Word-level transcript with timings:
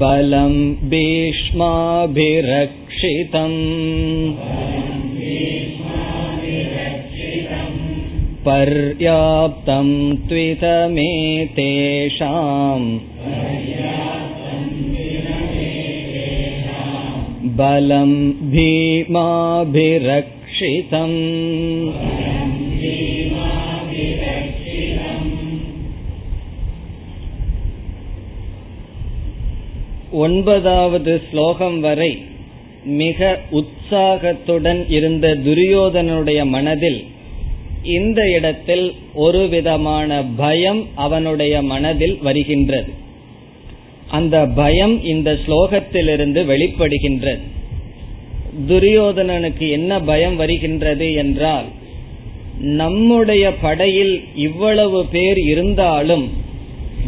बलं 0.01 0.55
भीष्माभिरक्षितम् 0.91 1.69
पर्याप्तं 8.45 9.89
त्वितमेतेषाम् 10.29 10.89
बलं 17.59 18.13
भीमाभिरक्षितम् 18.51 19.99
ஒன்பதாவது 30.19 31.13
ஸ்லோகம் 31.31 31.79
வரை 31.81 32.11
மிக 33.01 33.21
உற்சாகத்துடன் 33.51 34.81
இருந்த 34.89 35.27
துரியோதனுடைய 35.47 36.41
மனதில் 36.47 37.01
இந்த 37.84 38.30
இடத்தில் 38.30 38.94
ஒரு 39.14 39.50
விதமான 39.50 40.24
பயம் 40.36 40.88
அவனுடைய 40.96 41.62
மனதில் 41.62 42.18
வருகின்றது. 42.22 42.92
அந்த 44.10 44.46
பயம் 44.46 45.04
இந்த 45.04 45.40
ஸ்லோகத்திலிருந்து 45.48 46.42
வெளிப்படுகின்றது. 46.46 47.40
துரியோதனனுக்கு 48.70 49.70
என்ன 49.70 50.00
பயம் 50.00 50.36
வருகின்றது 50.36 51.14
என்றால் 51.14 51.66
நம்முடைய 52.60 53.52
படையில் 53.52 54.24
இவ்வளவு 54.36 55.06
பேர் 55.06 55.38
இருந்தாலும் 55.38 56.42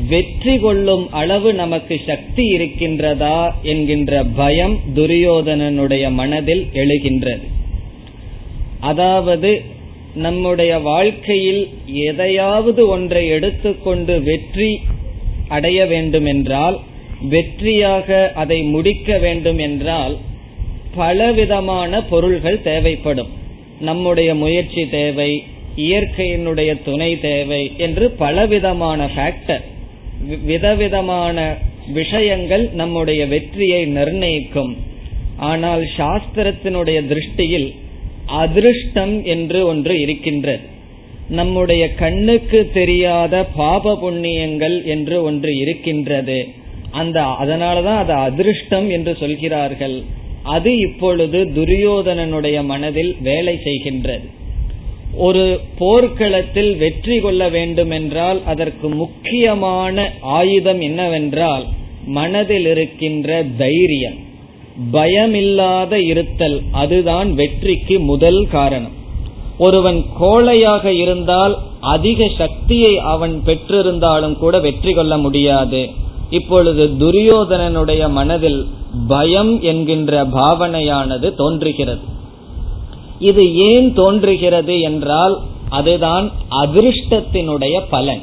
வெற்றி 0.09 0.57
கொள்ளும் 0.57 1.11
அளவு 1.11 1.53
நமக்கு 1.53 2.01
சக்தி 2.05 2.55
இருக்கின்றதா 2.55 3.51
என்கின்ற 3.61 4.23
பயம் 4.23 4.79
துரியோதனனுடைய 4.95 6.11
மனதில் 6.11 6.67
எழுகின்றது. 6.73 7.45
அதாவது 8.79 9.61
நம்முடைய 10.15 10.73
வாழ்க்கையில் 10.79 11.63
எதையாவது 12.09 12.81
ஒன்றை 12.87 13.23
எடுத்துக்கொண்டு 13.27 14.13
வெற்றி 14.23 14.69
அடைய 15.47 15.79
வேண்டும் 15.85 16.25
என்றால் 16.25 16.77
வெற்றியாக 17.33 18.09
அதை 18.33 18.59
முடிக்க 18.75 19.17
வேண்டும் 19.17 19.57
என்றால் 19.57 20.15
பலவிதமான 20.95 22.01
பொருள்கள் 22.03 22.61
தேவைப்படும். 22.61 23.31
நம்முடைய 23.79 24.29
முயற்சி 24.35 24.83
தேவை 24.89 25.31
இயற்கையினுடைய 25.77 26.71
துணை 26.83 27.11
தேவை 27.19 27.63
என்று 27.77 28.05
பலவிதமான 28.23 29.09
ஃபேக்டர் 29.15 29.63
விதவிதமான 30.45 31.37
விஷயங்கள் 31.93 32.63
நம்முடைய 32.73 33.21
வெற்றியை 33.27 33.81
நிர்ணயிக்கும். 33.97 34.73
ஆனால் 35.49 35.83
சாஸ்திரத்தினுடைய 35.97 36.99
திருஷ்டியில் 37.11 37.69
அதிருஷ்டம் 38.27 39.23
என்று 39.23 39.67
ஒன்று 39.67 39.99
இருக்கின்றது 39.99 40.73
நம்முடைய 41.29 41.93
கண்ணுக்கு 41.93 42.69
தெரியாத 42.73 43.43
பாப 43.43 43.93
புண்ணியங்கள் 43.95 44.83
என்று 44.83 45.23
ஒன்று 45.23 45.57
இருக்கின்றது. 45.57 46.47
அந்த 46.91 47.21
அதனாலதான் 47.21 47.97
அது 47.97 48.13
அதிருஷ்டம் 48.13 48.89
என்று 48.89 49.15
சொல்கிறார்கள். 49.15 50.03
அது 50.43 50.77
இப்பொழுது 50.77 51.45
துரியோதனனுடைய 51.45 52.63
மனதில் 52.63 53.15
வேலை 53.21 53.59
செய்கின்றது. 53.63 54.25
ஒரு 55.17 55.59
போர்க்களத்தில் 55.77 56.77
வெற்றி 56.77 57.19
கொள்ள 57.19 57.49
வேண்டும் 57.49 57.89
என்றால் 57.89 58.41
அதற்கு 58.45 58.89
முக்கியமான 58.89 60.11
ஆயுதம் 60.21 60.81
என்னவென்றால் 60.81 61.65
மனதில் 62.05 62.65
இருக்கின்ற 62.65 63.43
தைரியம். 63.57 64.17
பயமில்லாத 64.91 65.93
இருத்தல் 65.95 66.61
அதுதான் 66.71 67.33
வெற்றிக்கு 67.33 67.99
முதல் 67.99 68.47
காரணம். 68.51 68.91
ஒருவன் 69.57 70.05
கோழையாக 70.21 70.85
இருந்தால் 70.85 71.57
அதிக 71.79 72.27
சக்தியை 72.37 72.97
அவன் 72.97 73.41
பெற்றிருந்தாலும் 73.45 74.35
கூட 74.37 74.59
வெற்றி 74.59 74.93
கொள்ள 74.93 75.17
முடியாது. 75.17 75.89
இப்பொழுது 76.29 76.85
துரியோதனனுடைய 76.99 78.09
மனதில் 78.09 78.67
பயம் 79.07 79.61
என்கின்ற 79.61 80.25
பாவனையானது 80.25 81.33
தோன்றுகிறது. 81.35 82.01
இது 83.19 83.55
ஏன் 83.55 83.93
தோன்றுகிறது 83.93 84.79
என்றால் 84.79 85.39
அதுதான் 85.69 86.31
அதிருஷ்டத்தினுடைய 86.51 87.81
பலன். 87.89 88.21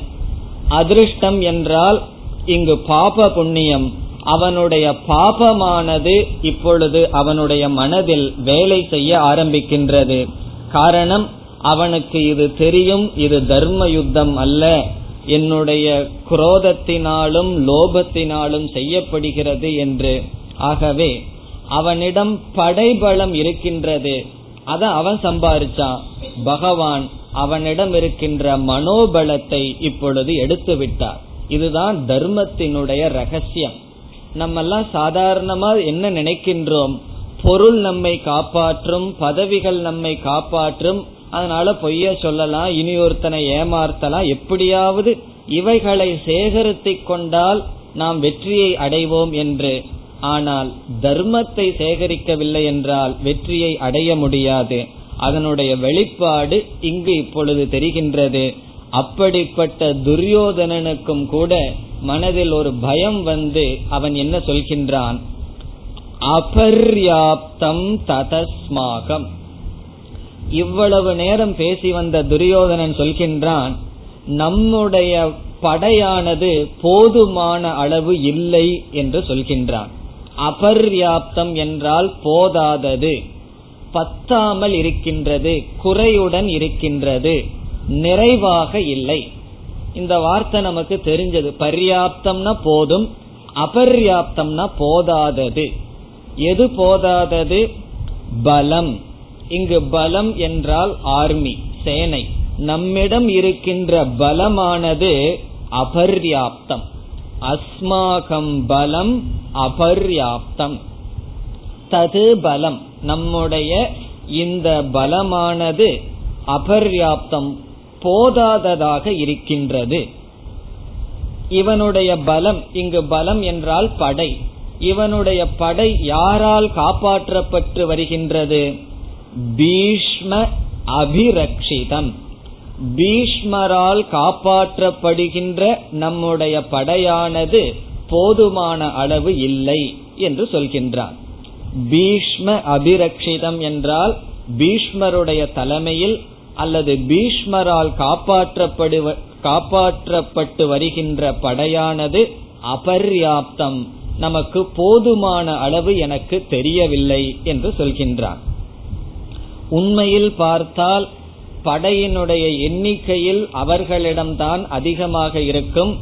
அதிருஷ்டம் 0.69 1.41
என்றால் 1.41 2.03
இங்கு 2.47 2.79
பாப 2.79 3.31
புண்ணியம் 3.31 3.93
அவனுடைய 4.25 4.95
பாபமானது 5.09 6.25
இப்பொழுது 6.43 7.11
அவனுடைய 7.11 7.69
மனதில் 7.69 8.35
வேலை 8.39 8.87
செய்ய 8.91 9.19
ஆரம்பிக்கின்றது. 9.19 10.27
காரணம் 10.73 11.29
அவனுக்கு 11.59 12.27
இது 12.27 12.55
தெரியும் 12.55 13.17
இது 13.17 13.47
தர்ம 13.47 13.89
யுத்தம் 13.89 14.37
அல்ல. 14.37 14.87
என்னுடைய 15.27 16.09
குரோதத்தினாலும் 16.31 17.67
லோபத்தினாலும் 17.67 18.73
செய்யப்படுகிறது 18.73 19.75
என்று. 19.75 20.23
ஆகவே 20.57 21.25
அவனிடம் 21.69 22.41
படைபலம் 22.55 23.35
இருக்கின்றது. 23.35 24.27
அத 24.65 24.89
அவன் 24.89 25.19
சம்பாரிச்சான். 25.23 25.99
பகவான் 26.45 27.09
அவனிடம் 27.33 27.95
இருக்கின்ற 27.95 28.57
மனோபலத்தை 28.57 29.77
இப்பொழுது 29.81 30.35
எடுத்து 30.35 30.77
விட்டார் 30.77 31.21
இதுதான் 31.49 32.05
தர்மத்தினுடைய 32.09 33.09
ரகசியம். 33.09 33.91
நம்ம 34.35 34.61
எல்லாம் 34.61 34.87
சாதாரணமா 34.93 35.85
என்ன 35.85 36.11
நினைக்கின்றோம்? 36.11 36.95
பொருள் 37.43 37.79
நம்மை 37.79 38.21
காப்பாற்றும் 38.21 39.15
பதவிகள் 39.19 39.79
நம்மை 39.79 40.19
காப்பாற்றும் 40.21 41.01
அதனால 41.31 41.73
பொய்ய 41.73 42.15
சொல்லலாம் 42.19 42.71
இனி 42.73 42.95
ஒருத்தனை 42.97 43.41
ஏமாற்றலாம் 43.47 44.27
எப்படியாவது 44.27 45.13
இவைகளை 45.47 46.19
சேகரித்து 46.25 47.03
கொண்டால் 47.03 47.63
நாம் 47.95 48.19
வெற்றியை 48.21 48.71
அடைவோம் 48.77 49.33
என்று. 49.33 49.83
ஆனால் 50.21 50.69
தர்மத்தை 51.03 51.67
சேகரிக்கவில்லை 51.83 52.65
என்றால் 52.65 53.17
வெற்றியை 53.23 53.79
அடைய 53.79 54.17
முடியாது. 54.17 54.87
அதனுடைய 55.17 55.77
வெளிப்பாடு 55.77 56.65
இங்கு 56.81 57.15
இப்பொழுது 57.15 57.65
தெரிகின்றது. 57.71 58.45
அப்படிப்பட்ட 58.91 59.93
துரியோதனனுக்கும் 59.93 61.27
கூட 61.27 61.55
மனதில் 62.03 62.53
ஒரு 62.53 62.71
பயம் 62.87 63.21
வந்து 63.23 63.65
அவன் 63.89 64.15
என்ன 64.15 64.37
சொல்கின்றான்? 64.39 65.19
அபர்யாப்தம் 66.37 67.85
ததஸ்மாகம். 68.09 69.27
இவ்வளவு 70.51 71.11
நேரம் 71.15 71.55
பேசி 71.57 71.91
வந்த 71.93 72.23
துரியோதனன் 72.23 72.95
சொல்கின்றான் 72.99 73.73
நம்முடைய 74.27 75.31
படையானது 75.63 76.51
போதுமான 76.81 77.73
அளவு 77.83 78.15
இல்லை 78.21 78.67
என்று 78.93 79.21
சொல்கின்றான். 79.29 79.91
அபர்யாப்தம் 80.49 81.53
என்றால் 81.55 82.09
போதாதது 82.23 83.15
பத்தாமல் 83.93 84.73
இருக்கின்றது 84.73 85.55
குறையுடன் 85.83 86.49
இருக்கின்றது 86.49 87.35
நிறைவாக 88.03 88.81
இல்லை. 88.95 89.21
இந்த 89.95 90.19
வார்த்தை 90.19 90.61
நமக்கு 90.61 91.01
தெரிஞ்சது. 91.05 91.63
பர்யாப்தம்னா 91.63 92.57
போதும் 92.63 93.09
அபர்யாப்தம்னா 93.55 94.71
போதாதது. 94.79 95.73
எது 96.37 96.71
போதாதது? 96.71 97.71
பலம். 98.43 98.99
இங்கு 99.49 99.83
பலம் 99.83 100.37
என்றால் 100.37 100.97
ஆர்மி 101.03 101.59
சேனை. 101.85 102.29
நம்மிடம் 102.57 103.29
இருக்கின்ற 103.29 104.05
பலமானது 104.05 105.39
அபர்யாப்தம். 105.71 106.83
அஸ்மாகம் 107.41 108.63
பலம் 108.67 109.23
அபர்யாப்தம். 109.55 110.81
தது 111.91 112.33
பலம். 112.33 112.81
நம்முடைய 113.03 113.91
இந்த 114.29 114.83
பலமானது 114.93 116.01
அபர்யாப்தம். 116.47 117.57
போதாததாக 118.03 119.13
இருக்கின்றது. 119.13 120.09
இவனுடைய 121.49 122.17
பலம் 122.17 122.61
இங்கு 122.73 123.05
பலம் 123.05 123.43
என்றால் 123.43 123.91
படை. 123.99 124.37
இவனுடைய 124.79 125.47
படை 125.47 125.89
யாரால் 126.03 126.71
காப்பாற்றப்பட்டு 126.77 127.87
வருகின்றது? 127.87 128.75
பீஷ்ம 129.57 130.49
அபிரக்ஷிதம். 130.87 132.13
பீஷ்மரால் 132.97 134.03
காப்பாற்றப்படுகின்ற 134.13 135.77
நம்முடைய 135.91 136.61
படையானது 136.61 137.75
போதுமான 138.09 138.91
அளவு 138.93 139.37
இல்லை 139.37 139.99
என்று 140.17 140.49
சொல்கின்றார் 140.53 141.15
பீஷ்ம 141.91 142.55
அபிரக்ஷிதம் 142.77 143.59
என்றால் 143.59 144.17
பீஷ்மருடைய 144.59 145.53
தலைமையில் 145.53 146.17
அல்லது 146.55 146.99
பீஷ்மரால் 147.09 147.91
காப்பாற்றப்படுவ 147.99 149.17
காப்பாற்றப்பட்டு 149.43 150.67
வருகின்ற 150.67 151.33
படையானது 151.33 152.33
அபர்யாப்தம். 152.75 153.87
நமக்கு 154.19 154.65
போதுமான 154.65 155.57
அளவு 155.57 155.97
எனக்கு 155.97 156.47
தெரியவில்லை 156.51 157.39
என்று 157.45 157.75
சொல்கின்றான் 157.79 158.37
உண்மையில் 159.69 160.33
பார்த்தால் 160.33 161.09
படையினுடைய 161.65 162.61
எண்ணிக்கையில் 162.61 163.49
அவர்களிடம்தான் 163.55 164.67
அதிகமாக 164.69 165.41
இருக்கும். 165.41 165.97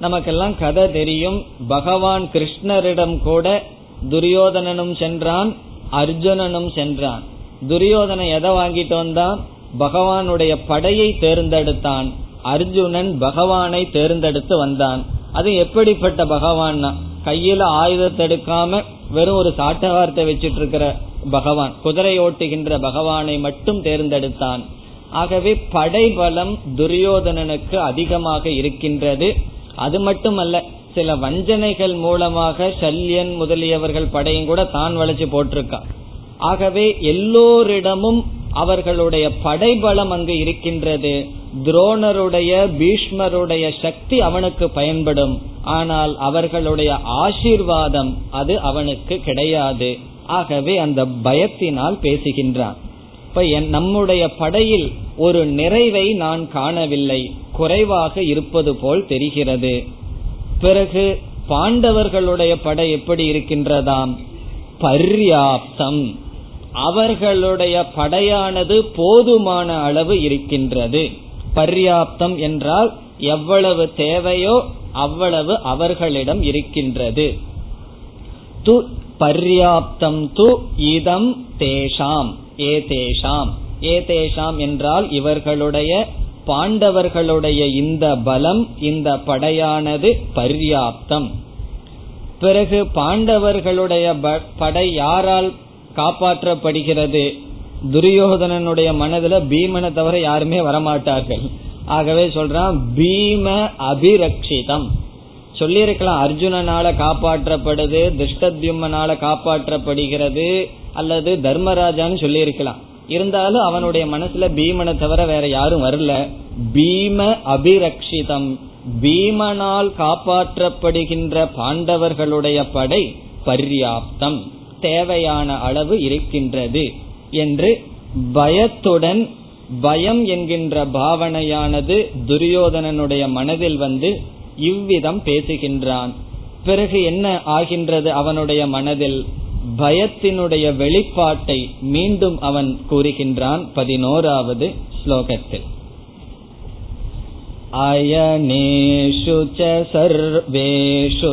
நமக்கெல்லாம் 0.00 0.58
கதை 0.58 0.92
தெரியும். 0.92 1.44
பகவான் 1.68 2.28
கிருஷ்ணரிடம் 2.32 3.18
கூட 3.18 3.62
துரியோதனனும் 4.10 4.98
சென்றான் 4.98 5.56
அர்ஜுனனும் 5.92 6.72
சென்றான். 6.74 7.22
துரியோதனை 7.68 8.28
எதை 8.34 8.50
வாங்கிட்டு 8.50 8.94
வந்தான்? 8.94 9.40
பகவானுடைய 9.78 10.52
படையை 10.66 11.16
தேர்ந்தெடுத்தான். 11.20 12.08
அர்ஜுனன் 12.42 13.18
பகவானை 13.18 13.90
தேர்ந்தெடுத்து 13.90 14.58
வந்தான். 14.58 15.00
அது 15.32 15.54
எப்படிப்பட்ட 15.54 16.24
பகவான் 16.26 16.80
கையில 17.26 17.62
ஆயுதத்தை 17.62 18.26
எடுக்காம 18.26 18.82
வெறும் 19.10 19.34
ஒரு 19.34 19.54
சாட்டவார்த்தை 19.56 20.24
வச்சிட்டு 20.28 20.56
இருக்கிற 20.56 20.96
பகவான் 21.30 21.72
குதிரை 21.82 22.20
ஓட்டுகின்ற 22.20 22.78
பகவானை 22.78 23.38
மட்டும் 23.38 23.80
தேர்ந்தெடுத்தான். 23.82 24.62
ஆகவே 25.10 25.54
படைபலம் 25.72 26.58
துரியோதனனுக்கு 26.76 27.74
அதிகமாக 27.74 28.50
இருக்கின்றது. 28.50 29.28
அது 29.74 30.00
மட்டுமல்ல 30.00 30.62
சில 30.94 31.14
வஞ்சனைகள் 31.14 31.94
மூலமாக 31.94 32.68
சல்யன் 32.80 33.32
முதலியவர்கள் 33.40 34.12
படையும் 34.12 34.46
கூட 34.46 34.64
தான் 34.64 34.96
வளைச்சு 34.96 35.26
போட்டிருக்கான் 35.34 35.88
ஆகவே 36.38 36.96
எல்லோரிடமும் 37.00 38.20
அவர்களுடைய 38.52 39.30
படைபலம் 39.36 40.10
அங்கு 40.10 40.38
இருக்கின்றது. 40.38 41.26
துரோணருடைய 41.64 42.68
பீஷ்மருடைய 42.78 43.70
சக்தி 43.82 44.20
அவனுக்கு 44.20 44.70
பயன்படும். 44.70 45.42
ஆனால் 45.62 46.18
அவர்களுடைய 46.18 46.98
ஆசீர்வாதம் 47.04 48.18
அது 48.30 48.60
அவனுக்கு 48.60 49.20
கிடையாது. 49.20 49.98
ஆகவே 50.26 50.78
அந்த 50.78 51.04
பயத்தினால் 51.04 51.98
பேசுகின்றான். 52.02 52.74
இப்ப 53.28 53.58
நம்முடைய 53.58 54.28
படையில் 54.28 54.92
ஒரு 55.16 55.46
நிறைவை 55.46 56.12
நான் 56.12 56.50
காணவில்லை. 56.50 57.30
குறைவாக 57.52 58.22
இருப்பது 58.22 58.76
போல் 58.76 59.06
தெரிகிறது. 59.06 59.84
பிறகு 60.60 61.18
பாண்டவர்களுடைய 61.48 62.56
படை 62.62 62.90
எப்படி 62.90 63.30
இருக்கின்றதாம்? 63.30 64.16
பர்யாப்தம். 64.80 66.14
அவர்களுடைய 66.72 67.84
படையானது 67.96 68.80
போதுமான 68.96 69.78
அளவு 69.78 70.20
இருக்கின்றது. 70.20 71.10
பர்யாப்தம் 71.56 72.36
என்றால் 72.36 72.92
எவ்வளவு 73.18 73.94
தேவையோ 73.94 74.64
அவ்வளவு 74.92 75.58
அவர்களிடம் 75.62 76.42
இருக்கின்றது. 76.42 77.38
து 78.64 78.82
பர்யாப்தம் 79.20 80.30
து 80.34 80.56
இதம் 80.76 81.46
தேஷாம் 81.58 82.34
ஏ 82.58 82.86
தேஷாம். 82.88 83.50
ஏ 83.82 84.00
தேஷாம் 84.00 84.56
என்றால் 84.56 85.10
இவர்களுடைய 85.10 86.08
பாண்டவர்களுடைய 86.46 87.74
இந்த 87.74 88.16
பலம் 88.16 88.68
இந்த 88.80 89.18
படையானது 89.26 90.22
பர்யாப்தம். 90.34 91.30
பிறகு 92.40 92.86
பாண்டவர்களுடைய 92.94 94.36
படை 94.58 94.92
யாரால் 94.92 95.52
காப்பாற்றப்படுகிறது. 95.96 97.38
துரியோதனனுடைய 97.92 98.88
மனதுல 99.02 99.42
பீமனை 99.48 99.92
தவிர 99.92 100.20
யாருமே 100.20 100.58
வரமாட்டார்கள். 100.58 101.50
ஆகவே 101.86 102.26
சொல்றான் 102.26 102.78
பீம 102.96 103.70
அபிரக்ஷிதம். 103.78 104.86
சொல்லியிருக்கலாம் 105.52 106.28
அர்ஜுனனால 106.28 106.94
காப்பாற்றப்படுது 106.96 108.12
திருஷ்டத்யும்மனால 108.18 109.16
காப்பாற்றப்படுகிறது 109.20 110.70
அல்லது 110.92 111.38
தர்மராஜான்னு 111.42 112.20
சொல்லியிருக்கலாம். 112.20 112.76
இருந்தாலும் 113.08 113.62
அவனுடைய 113.62 114.06
மனசுல 114.06 114.48
பீமனை 114.56 114.98
தவிர 114.98 115.26
வேற 115.26 115.48
யாரும் 115.48 115.84
வரல. 115.84 116.28
பீம 116.74 117.36
அபிரக்ஷிதம். 117.46 118.56
பீமனால் 119.02 119.90
காப்பாற்றப்படுகின்ற 119.98 121.48
பாண்டவர்களுடைய 121.58 122.66
படை 122.72 123.16
பர்யாப்தம். 123.46 124.38
தேவையான 124.80 125.54
அளவு 125.54 126.00
இருக்கின்றது 126.00 126.92
என்று 127.30 127.82
பயத்துடன் 128.32 129.28
பயம் 129.80 130.26
என்கின்ற 130.26 130.86
பாவனையானது 130.86 132.10
துரியோதனனுடைய 132.26 133.28
மனதில் 133.28 133.76
வந்து 133.76 134.20
இவ்விதம் 134.56 135.22
பேசுகின்றான். 135.24 136.10
பிறகு 136.64 137.02
என்ன 137.02 137.42
ஆகின்றது 137.44 138.12
அவனுடைய 138.12 138.66
மனதில்? 138.66 139.24
பயத்தினுடைய 139.78 140.76
வெளிப்பாட்டை 140.76 141.70
மீண்டும் 141.80 142.40
அவன் 142.40 142.80
கூறுகின்றான். 142.90 143.66
பதினோராவது 143.74 144.70
ஸ்லோகத்தில். 145.04 145.66
அயனேஷு 147.72 149.48
சர்வேஷு. 149.92 151.32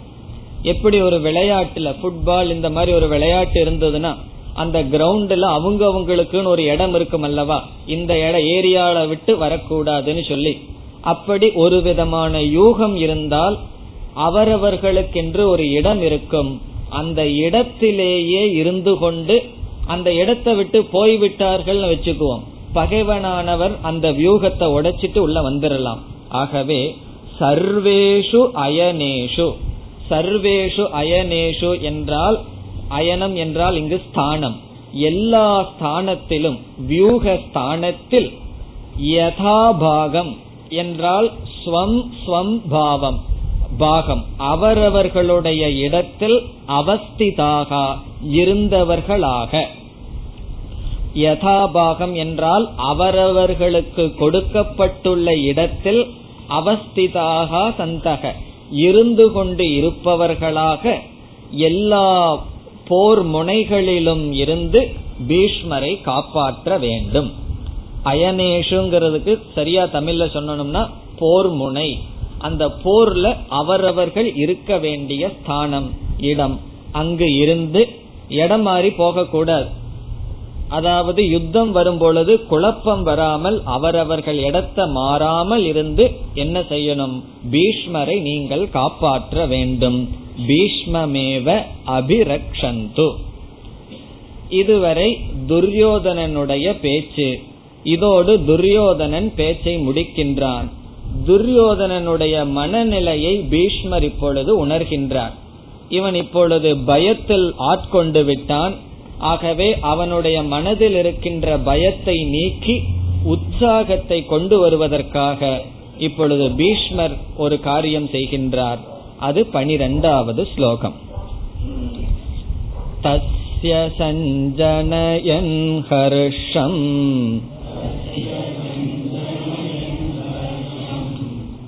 எப்படி 0.61 1.01
ஒரு 1.01 1.17
விளையாட்டுல 1.17 1.95
ஃபுட்பால் 1.99 2.51
இந்த 2.51 2.69
மாதிரி 2.69 2.93
ஒரு 2.93 3.07
விளையாட்டு 3.07 3.65
இருந்ததுன்னா 3.65 4.15
அந்த 4.53 4.83
கிரவுண்ட்ல 4.83 5.39
அவங்க 5.39 5.85
அவங்களுக்குன்னு 5.85 6.43
ஒரு 6.43 6.63
இடம் 6.63 6.93
இருக்கும் 6.93 7.21
அல்லவா? 7.21 7.67
இந்த 7.85 8.17
இடம் 8.17 8.41
ஏரியால 8.41 9.07
விட்டு 9.07 9.35
வரக்கூடாதுன்னு 9.35 10.27
சொல்லி. 10.29 10.61
அப்படி 11.01 11.51
ஒரு 11.51 11.81
விதமான 11.81 12.41
யூகம் 12.41 12.95
இருந்தால் 12.95 13.57
அவரவர்களுக்கென்று 14.15 15.43
ஒரு 15.45 15.69
இடம் 15.69 16.01
இருக்கும். 16.01 16.61
அந்த 16.89 17.27
இடத்திலேயே 17.27 18.51
இருந்து 18.51 18.97
கொண்டு 18.97 19.43
அந்த 19.85 20.13
இடத்தை 20.13 20.55
விட்டு 20.55 20.83
போய்விட்டார்கள் 20.83 21.77
வச்சுக்குவோம். 21.77 22.41
பகைவனானவர் 22.75 23.71
அந்த 23.81 24.11
வியூகத்தை 24.11 24.67
உடைச்சிட்டு 24.67 25.19
உள்ள 25.19 25.49
வந்துடலாம் 25.49 25.97
ஆகவே 26.29 26.95
சர்வேஷு 27.39 28.49
அயனேஷு. 28.55 29.55
சர்வேஷு 30.09 30.85
அயனேஷு 31.01 31.81
என்றால் 31.81 32.39
அயனம் 32.89 33.35
என்றால் 33.35 33.75
இங்கு 33.75 34.01
ஸ்தானம். 34.09 34.59
எல்லா 34.91 35.69
ஸ்தானத்திலும் 35.69 36.59
வியூக 36.77 37.39
ஸ்தானத்தில் 37.49 38.33
யதாபாகம் 39.01 40.37
என்றால் 40.69 41.31
ஸ்வம் 41.65 41.99
ஸ்வம் 42.25 42.61
பாவம். 42.69 43.19
பாகம். 43.77 44.25
அவரவர்களுடைய 44.37 45.71
இடத்தில் 45.71 46.43
அவஸ்திதாக 46.67 47.97
இருந்தவர்களாக. 48.31 49.65
யதாபாகம் 51.15 52.13
என்றால் 52.13 52.69
அவரவர்களுக்கு 52.77 54.15
கொடுக்கப்பட்டுள்ள 54.15 55.35
இடத்தில் 55.35 56.07
அவஸ்திதாக 56.49 57.73
சந்தக. 57.77 58.33
இருந்து 58.71 59.31
கொண்டு 59.31 59.63
இருப்பவர்களாக 59.63 60.99
எல்லா 61.51 62.39
போர் 62.87 63.25
முனைகளிலும் 63.25 64.31
இருந்து 64.31 64.89
பீஷ்மரை 65.27 66.01
காப்பாற்ற 66.01 66.77
வேண்டும். 66.77 67.33
அயனேஷுங்கிறதுக்கு 68.05 69.39
சரியா 69.55 69.83
தமிழ்ல 69.83 70.27
சொன்னோம்னா 70.33 70.89
போர் 71.19 71.49
முனை. 71.49 71.99
அந்த 72.37 72.67
போர்ல 72.67 73.37
அவரவர்கள் 73.49 74.35
இருக்க 74.35 74.77
வேண்டிய 74.77 75.29
ஸ்தானம் 75.29 75.91
இடம். 76.19 76.59
அங்கு 76.91 77.35
இருந்து 77.35 77.87
இடம் 78.29 78.61
மாறி 78.61 78.91
போகக்கூடாது. 78.91 79.65
அதாவது 80.69 81.29
யுத்தம் 81.29 81.71
வரும் 81.71 81.97
பொழுது 81.97 82.45
குழப்பம் 82.45 83.03
வராமல் 83.03 83.61
அவரவர்கள் 83.65 84.37
இடத்தை 84.37 84.85
மாறாமல் 84.87 85.65
இருந்து 85.65 86.11
என்ன 86.33 86.59
செய்யணும்? 86.59 87.23
பீஷ்மரை 87.51 88.21
நீங்கள் 88.21 88.69
காப்பாற்ற 88.69 89.45
வேண்டும். 89.45 90.09
பீஷ்மமேவ 90.47 91.61
அபிரக்ஷந்து. 91.87 93.11
இதுவரை 94.49 95.19
துரியோதனனுடைய 95.47 96.79
பேச்சு. 96.81 97.39
இதோடு 97.83 98.45
துரியோதனன் 98.45 99.33
பேச்சை 99.35 99.87
முடிக்கின்றான். 99.87 100.67
துரியோதனனுடைய 101.27 102.47
மனநிலையை 102.47 103.35
பீஷ்மர் 103.37 104.03
இப்பொழுது 104.03 104.67
உணர்கின்றார். 104.67 105.33
இவன் 105.89 106.15
இப்பொழுது 106.15 106.77
பயத்தில் 106.77 107.53
ஆட்கொண்டு 107.57 108.23
விட்டான். 108.23 108.73
ஆகவே 109.24 109.68
அவனுடைய 109.84 110.38
மனதில் 110.46 110.96
இருக்கின்ற 110.96 111.56
பயத்தை 111.64 112.16
நீக்கி 112.34 112.76
உற்சாகத்தை 113.24 114.18
கொண்டு 114.24 114.56
வருவதற்காக 114.58 115.40
இப்பொழுது 115.98 116.46
பீஷ்மர் 116.56 117.14
ஒரு 117.36 117.56
காரியம் 117.60 118.08
செய்கின்றார் 118.12 118.82
அது 119.20 119.40
பனிரெண்டாவது 119.46 120.44
ஸ்லோகம் 120.54 120.96
தஸ்ய 123.04 123.74
சஞ்சனயன் 123.98 125.54
ஹர்ஷம் 125.88 126.80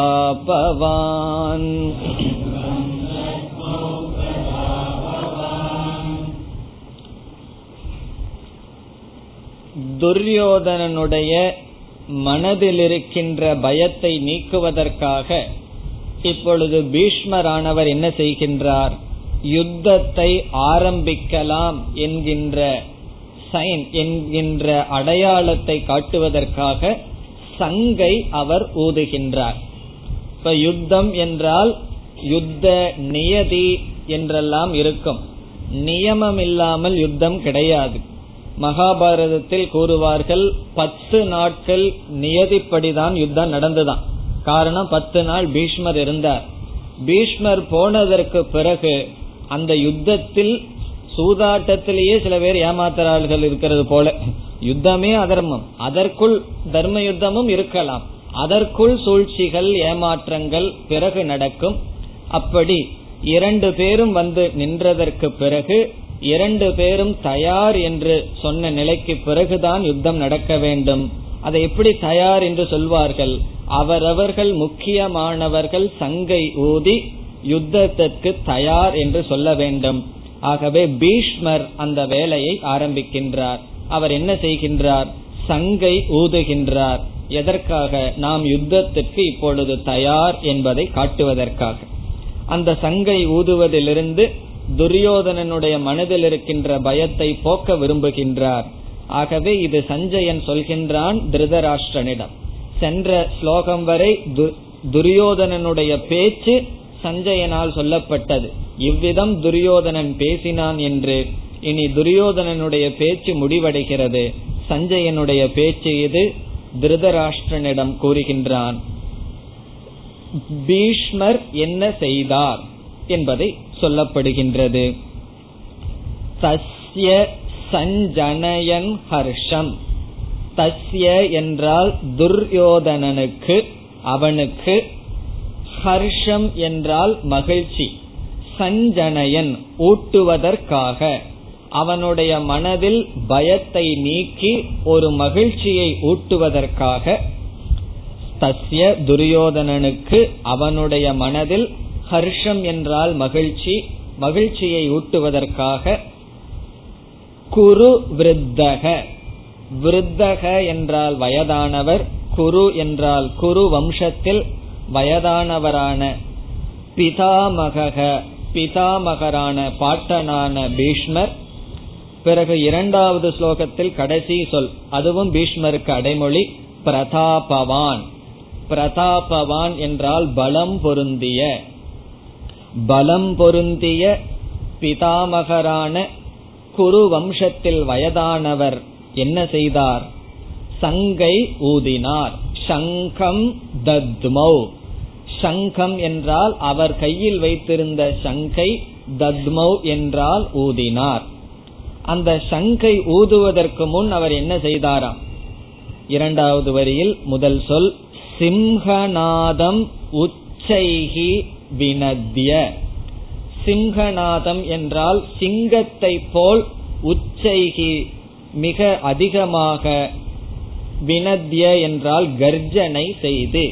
துரியோதனனுடைய 10.01 11.34
மனதில் 12.25 12.79
இருக்கின்ற 12.79 13.41
பயத்தை 13.55 14.12
நீக்குவதற்காக 14.27 15.29
இப்பொழுது 16.24 16.78
பீஷ்மரானவர் 16.94 17.88
என்ன 17.88 18.06
செய்கின்றார்? 18.08 18.94
யுத்தத்தை 19.42 20.30
ஆரம்பிக்கலாம் 20.72 21.78
என்கின்ற 21.94 22.58
சைன் 23.52 23.82
என்கின்ற 23.92 24.87
அடையாளத்தை 24.88 25.76
காட்டுவதற்காக 25.82 26.92
சங்கை 27.58 28.14
அவர் 28.30 28.64
ஊதுகின்றார். 28.76 29.58
இப்ப 30.37 30.54
யுத்தம் 30.54 31.10
என்றால் 31.14 31.72
யுத்த 32.22 32.94
நியதி 32.96 33.68
என்றெல்லாம் 34.06 34.72
இருக்கும். 34.74 35.20
நியமம் 35.87 36.40
இல்லாமல் 36.40 36.96
யுத்தம் 36.96 37.38
கிடையாது. 37.42 37.98
மகாபாரதத்தில் 38.60 39.70
கூறுவார்கள் 39.72 40.44
பத்து 40.74 41.20
நாட்கள் 41.24 41.84
நியதிப்படிதான் 42.20 43.14
யுத்தம் 43.14 43.54
நடந்துதான். 43.54 44.02
காரணம் 44.44 44.88
பத்து 44.90 45.22
நாள் 45.22 45.46
பீஷ்மர் 45.46 45.96
இருந்தார். 45.96 46.44
பீஷ்மர் 47.07 47.68
போனதற்கு 47.68 48.44
பிறகு 48.44 49.09
அந்த 49.48 49.76
யுத்தத்தில் 49.76 50.54
சூதாட்டத்திலேயே 51.16 52.22
சில 52.22 52.38
பேர் 52.38 52.57
ஏமாத்துறாள்கள் 52.57 53.42
இருக்கிறது 53.42 53.87
போல. 53.87 54.14
யுத்தமே 54.61 55.14
அதர்மம். 55.14 55.64
அதற்குள் 55.78 56.42
தர்ம 56.72 57.00
யுத்தமும் 57.00 57.48
இருக்கலாம். 57.48 58.02
அதற்குள் 58.33 58.98
சூழ்ச்சிகள் 59.04 59.70
ஏமாற்றங்கள் 59.72 60.72
பிறகு 60.88 61.24
நடக்கும். 61.24 61.76
அப்படி 62.28 62.88
இரண்டு 63.22 63.72
பேரும் 63.72 64.12
வந்து 64.12 64.52
நின்றதற்கு 64.59 65.28
பிறகு 65.38 65.94
இரண்டு 66.20 66.74
பேரும் 66.74 67.16
தயார் 67.22 67.76
என்று 67.76 68.28
சொன்ன 68.42 68.70
நிலைக்கு 68.70 69.16
பிறகுதான் 69.24 69.83
யுத்தம் 69.83 70.16
நடக்க 70.16 70.57
வேண்டும். 70.57 71.12
அதை 71.40 71.62
எப்படி 71.62 71.92
தயார் 71.92 72.42
என்று 72.42 72.66
சொல்வார்கள்? 72.66 73.40
அவரவர்கள் 73.66 74.53
முக்கியமானவர்கள் 74.53 75.90
சங்கை 75.98 76.53
ஊதி 76.55 77.12
யுத்தத்திற்கு 77.48 78.35
தயார் 78.44 78.94
என்று 78.94 79.24
சொல்ல 79.29 79.55
வேண்டும். 79.55 80.07
ஆகவே 80.40 80.87
பீஷ்மர் 80.87 81.68
அந்த 81.77 82.07
வேலையை 82.07 82.61
ஆரம்பிக்கின்றார். 82.62 83.59
அவர் 83.88 84.11
என்ன 84.11 84.35
செய்கின்றார்? 84.35 85.07
சங்கை 85.46 86.05
ஊதுகின்றார். 86.09 86.98
எதற்காக? 87.29 88.12
நாம் 88.16 88.44
யுத்தத்துக்கு 88.44 89.18
இப்பொழுது 89.18 89.83
தயார் 89.83 90.38
என்பதை 90.42 90.90
காட்டுவதற்காக. 90.94 91.77
அந்த 92.46 92.77
சங்கை 92.81 93.27
ஊதுவதிலிருந்து 93.27 94.31
துரியோதனனுடைய 94.77 95.81
மனதில் 95.81 96.24
இருக்கின்ற 96.24 96.79
பயத்தை 96.79 97.38
போக்க 97.42 97.74
விரும்புகின்றார். 97.74 98.64
ஆகவே 99.07 99.59
இது 99.59 99.85
சஞ்சயன் 99.88 100.42
சொல்கின்றான் 100.46 101.20
திருதராஷ்டிரனிடம். 101.33 102.31
சென்ற 102.85 103.11
ஸ்லோகம் 103.40 103.85
வரை 103.90 104.12
துரியோதனனுடைய 104.94 105.92
பேச்சு 106.09 106.55
சஞ்சயனால் 107.05 107.70
சொல்லப்பட்டது. 107.77 108.49
இவ்விதம் 108.88 109.33
துரியோதனன் 109.44 110.11
பேசினான் 110.23 110.79
என்று 110.88 111.16
இனி 111.70 111.85
துரியோதனனுடைய 111.99 112.87
பேச்சு 113.01 113.33
முடிவடைகிறது. 113.42 114.25
சஞ்சயனுடைய 114.70 115.42
பேச்சு 115.59 115.92
இது 116.07 116.23
திருதராஷ்டிரனிடம் 116.83 117.94
கூறுகின்றான். 118.03 118.77
பீஷ்மர் 120.68 121.40
என்ன 121.64 121.83
செய்தார் 122.03 122.62
என்பதை 123.16 123.49
சொல்லப்படுகின்றது. 123.81 124.85
தஸ்ய 126.42 127.11
சஞ்சனயன் 127.73 128.90
ஹர்ஷம். 129.11 129.73
தஸ்ய 130.56 131.30
என்றால் 131.30 131.94
துர்யோதனனுக்கு 132.18 133.64
அவனுக்கு 134.02 134.82
ஹர்ஷம் 135.84 136.52
என்றால் 136.54 137.18
மகிழ்ச்சி 137.22 138.00
சஞ்சனையன் 138.58 139.58
ஊட்டுவதற்காக. 139.78 141.18
அவனுடைய 141.68 142.40
மனதில் 142.40 143.08
பயத்தை 143.26 143.94
நீக்கி 143.94 144.64
ஒரு 144.84 145.10
மகிழ்ச்சியை 145.10 145.96
ஊட்டுவதற்காக. 146.02 147.16
தஸ்ய 148.40 148.94
துரியோதனனுக்கு 149.06 150.30
அவனுடைய 150.42 151.12
மனதில் 151.12 151.74
ஹர்ஷம் 152.10 152.62
என்றால் 152.62 153.14
மகிழ்ச்சி 153.14 153.84
மகிழ்ச்சியை 154.18 154.90
ஊட்டுவதற்காக. 154.90 155.98
குரு 157.50 158.06
விருத்தக. 158.18 159.12
விருத்தக 159.82 160.66
என்றால் 160.66 161.16
வயதானவர் 161.16 162.04
குரு 162.34 162.74
என்றால் 162.74 163.30
குரு 163.37 163.62
வம்சத்தில் 163.72 164.42
வயதானவரான 164.94 166.16
பிதாமக 166.96 168.20
பிதாமகரான 168.54 169.72
பாட்டனான 169.78 170.70
பீஷ்மர். 170.76 171.32
பிறகு 172.24 172.60
இரண்டாவது 172.60 173.28
ஸ்லோகத்தில் 173.28 173.94
கடைசி 173.94 174.46
சொல் 174.50 174.70
அதுவும் 174.90 175.34
பீஷ்மருக்கு 175.34 175.90
அடைமொழி 175.90 176.56
பிரதாபவான். 176.84 178.02
பிரதாபவான் 178.70 179.76
என்றால் 179.76 180.28
பலம் 180.34 180.80
பொருந்திய. 180.80 181.60
பலம் 182.87 183.37
பொருந்திய 183.37 184.18
பிதாமகரான 184.80 186.04
குரு 186.76 187.08
வம்சத்தில் 187.12 187.84
வயதானவர். 187.84 188.82
என்ன 189.14 189.46
செய்தார்? 189.46 190.11
சங்கை 190.81 191.48
ஊதினார். 191.61 192.31
சங்கம் 192.66 193.61
தத்மௌ. 193.85 194.68
சங்கம் 195.40 195.98
என்றால் 195.98 196.57
அவர் 196.59 196.98
கையில் 196.98 197.38
வைத்திருந்த 197.38 198.16
சங்கை 198.22 198.83
தத்மௌ 199.18 199.81
என்றால் 199.83 200.48
ஊதினார். 200.55 201.20
அந்த 202.03 202.42
சங்கை 202.50 203.00
ஊதுவதற்கு 203.00 203.87
முன் 203.87 204.12
அவர் 204.12 204.33
என்ன 204.33 204.57
செய்தாராம்? 204.57 205.16
இரண்டாவது 206.09 206.72
வரியில் 206.72 207.16
முதல் 207.24 207.62
சொல் 207.68 207.94
சிம்ஹநாதம் 208.38 209.87
உச்சைகி 210.12 211.44
வினத்திய. 211.79 212.70
சிம்ஹநாதம் 213.66 214.66
என்றால் 214.66 215.24
சிங்கத்தை 215.38 216.18
போல் 216.33 216.64
உச்சைகி 217.03 218.07
மிக 218.54 218.98
அதிகமாக 219.02 220.10
வினத்திய 221.06 221.80
என்றால் 221.80 222.26
கர்ஜனை 222.38 223.06
செய்து 223.20 223.64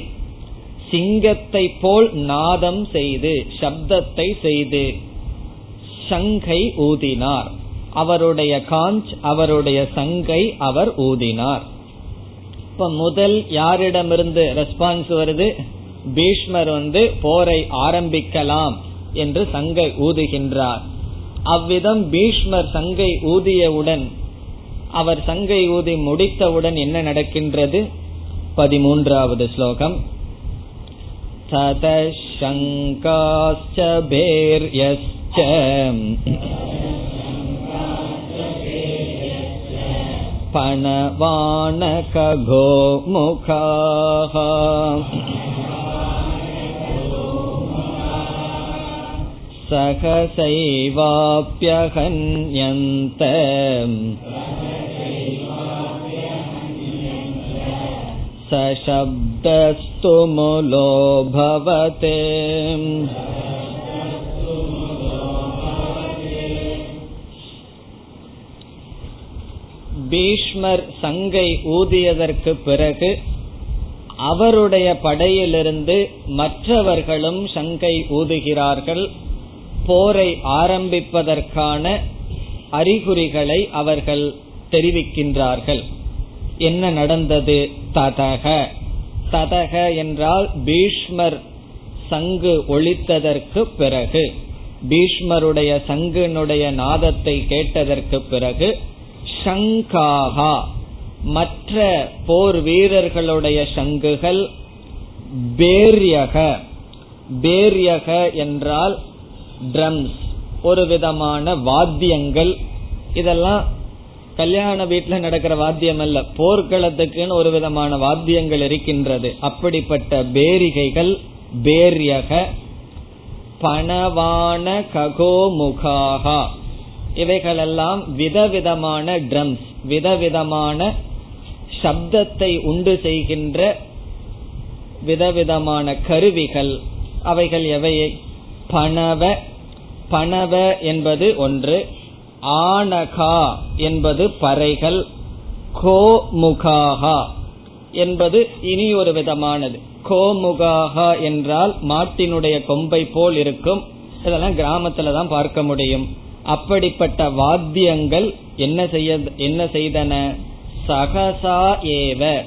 சிங்கத்தை 0.90 1.68
போல் 1.68 2.14
நாதம் 2.14 2.86
செய்து 2.92 3.46
சப்தத்தை 3.60 4.26
செய்து 4.40 4.94
சங்கை 6.08 6.74
ஊதினார். 6.76 7.50
அவருடைய 7.92 8.64
காஞ்ச் 8.64 9.10
அவருடைய 9.20 9.88
சங்கை 9.94 10.54
அவர் 10.58 10.90
ஊதினார். 10.96 11.62
இப்ப 12.70 12.90
முதல் 12.90 13.46
யாரிடமிருந்து 13.50 14.44
ரெஸ்பான்ஸ் 14.60 15.10
வருது? 15.10 15.48
பீஷ்மர் 16.14 16.70
வந்து 16.70 17.10
போரை 17.20 17.66
ஆரம்பிக்கலாம் 17.70 18.76
என்று 19.12 19.48
சங்கை 19.52 19.92
ஊதுகின்றார். 19.98 20.82
அவ்விதம் 21.42 22.10
பீஷ்மர் 22.10 22.68
சங்கை 22.70 23.10
ஊதியவுடன் 23.22 24.04
அவர் 24.91 25.21
சங்கை 25.25 25.61
ஊதி 25.69 25.95
முடித்தவுடன் 26.07 26.77
என்ன 26.85 27.01
நடக்கின்றது 27.01 27.81
பதிமூன்றாவது 28.57 29.47
ஸ்லோகம் 29.55 29.97
ததசங்காச்ச 31.51 32.97
பேர்யஸ்ச 34.11 35.37
पणवानकघो 41.29 42.65
मुखाः 43.07 44.33
सहसैवाप्यहन्यन्त 51.69 53.21
सशब्दस्तु 58.51 60.15
मुलो 60.35 60.89
भवते 61.31 62.17
பீஷ்மர் 70.09 70.83
சங்கை 71.01 71.47
ஊதியதற்கு 71.69 72.51
பிறகு 72.65 73.09
அவருடைய 74.29 74.87
படையிலிருந்து 75.03 75.97
மற்றவர்களும் 76.35 77.41
சங்கை 77.47 77.95
ஊதுகிறார்கள் 78.09 79.03
போரை 79.87 80.29
ஆரம்பிப்பதற்கான 80.61 81.83
அறிகுறிகளை 82.69 83.59
அவர்கள் 83.71 84.25
தெரிவிக்கின்றார்கள் 84.71 85.83
என்ன 86.58 86.90
நடந்தது? 86.90 87.70
ததக. 87.94 88.66
ததக 89.32 89.96
என்றால் 89.96 90.50
பீஷ்மர் 90.64 91.40
சங்கு 92.10 92.64
ஒழித்ததற்கு 92.68 93.62
பிறகு 93.78 94.32
பீஷ்மருடைய 94.88 95.80
சங்குனுடைய 95.88 96.70
நாதத்தை 96.70 97.46
கேட்டதற்கு 97.46 98.20
பிறகு 98.20 98.78
ஷங்காகா 99.44 100.60
மற்ற 101.24 102.08
போர் 102.26 102.60
வீரர்களுடைய 102.60 103.66
சங்குகள் 103.74 104.48
பேரியக. 105.58 106.58
பேரியக 107.42 108.32
என்றால் 108.32 108.98
ட்ரம்ஸ். 109.72 110.14
ஒரு 110.62 110.86
விதமான 110.86 111.54
வாத்தியங்கள். 111.54 112.56
இதெல்லாம் 113.14 113.64
கல்யாண 114.42 114.86
வீட்டுல 114.86 115.18
நடக்கிற 115.18 115.54
வாத்தியம் 115.54 115.98
அல்ல. 115.98 116.20
போர்க்களத்துக்குன்னு 116.20 117.32
ஒரு 117.32 117.50
விதமான 117.50 117.96
வாத்தியங்கள் 117.96 118.60
இருக்கின்றது. 118.60 119.36
அப்படிப்பட்ட 119.40 120.22
பேரிகைகள் 120.22 121.18
பேரியக 121.64 122.44
பணவான 123.62 124.84
ககோமுகாகா. 124.94 126.46
இவைகளெல்லாம் 127.14 128.14
விதவிதமான 128.14 129.18
ட்ரம்ஸ் 129.18 129.64
விதவிதமான 129.84 130.94
சப்தத்தை 131.82 132.58
உண்டு 132.58 132.98
செய்கின்ற 133.02 133.78
விதவிதமான 135.02 135.94
கருவிகள். 135.94 136.78
அவைகள் 137.22 137.64
எவையை? 137.64 138.18
பணவ 138.66 139.36
பணவ 140.08 140.78
என்பது 140.78 141.36
ஒன்று. 141.36 141.86
ஆனகா 142.42 143.56
என்பது 143.76 144.28
பறைகள் 144.28 145.04
கோமுகாகா 145.82 147.24
என்பது 147.92 148.48
இனி 148.62 148.94
ஒரு 148.94 149.12
விதமானது. 149.12 149.80
கோமுகாகா 150.08 151.20
என்றால் 151.20 151.74
மாட்டினுடைய 151.88 152.66
கொம்பை 152.66 153.04
போல் 153.04 153.36
இருக்கும். 153.36 153.82
இதெல்லாம் 154.24 154.56
கிராமத்துல 154.56 155.12
தான் 155.12 155.28
பார்க்க 155.28 155.62
முடியும். 155.62 156.16
அப்படிப்பட்ட 156.42 157.30
வாத்தியங்கள் 157.30 158.34
என்ன 158.56 158.86
செய்ய 158.86 159.18
என்ன 159.36 159.64
செய்தன? 159.64 160.36
சகசா 160.88 161.76
ஏவ. 161.82 162.44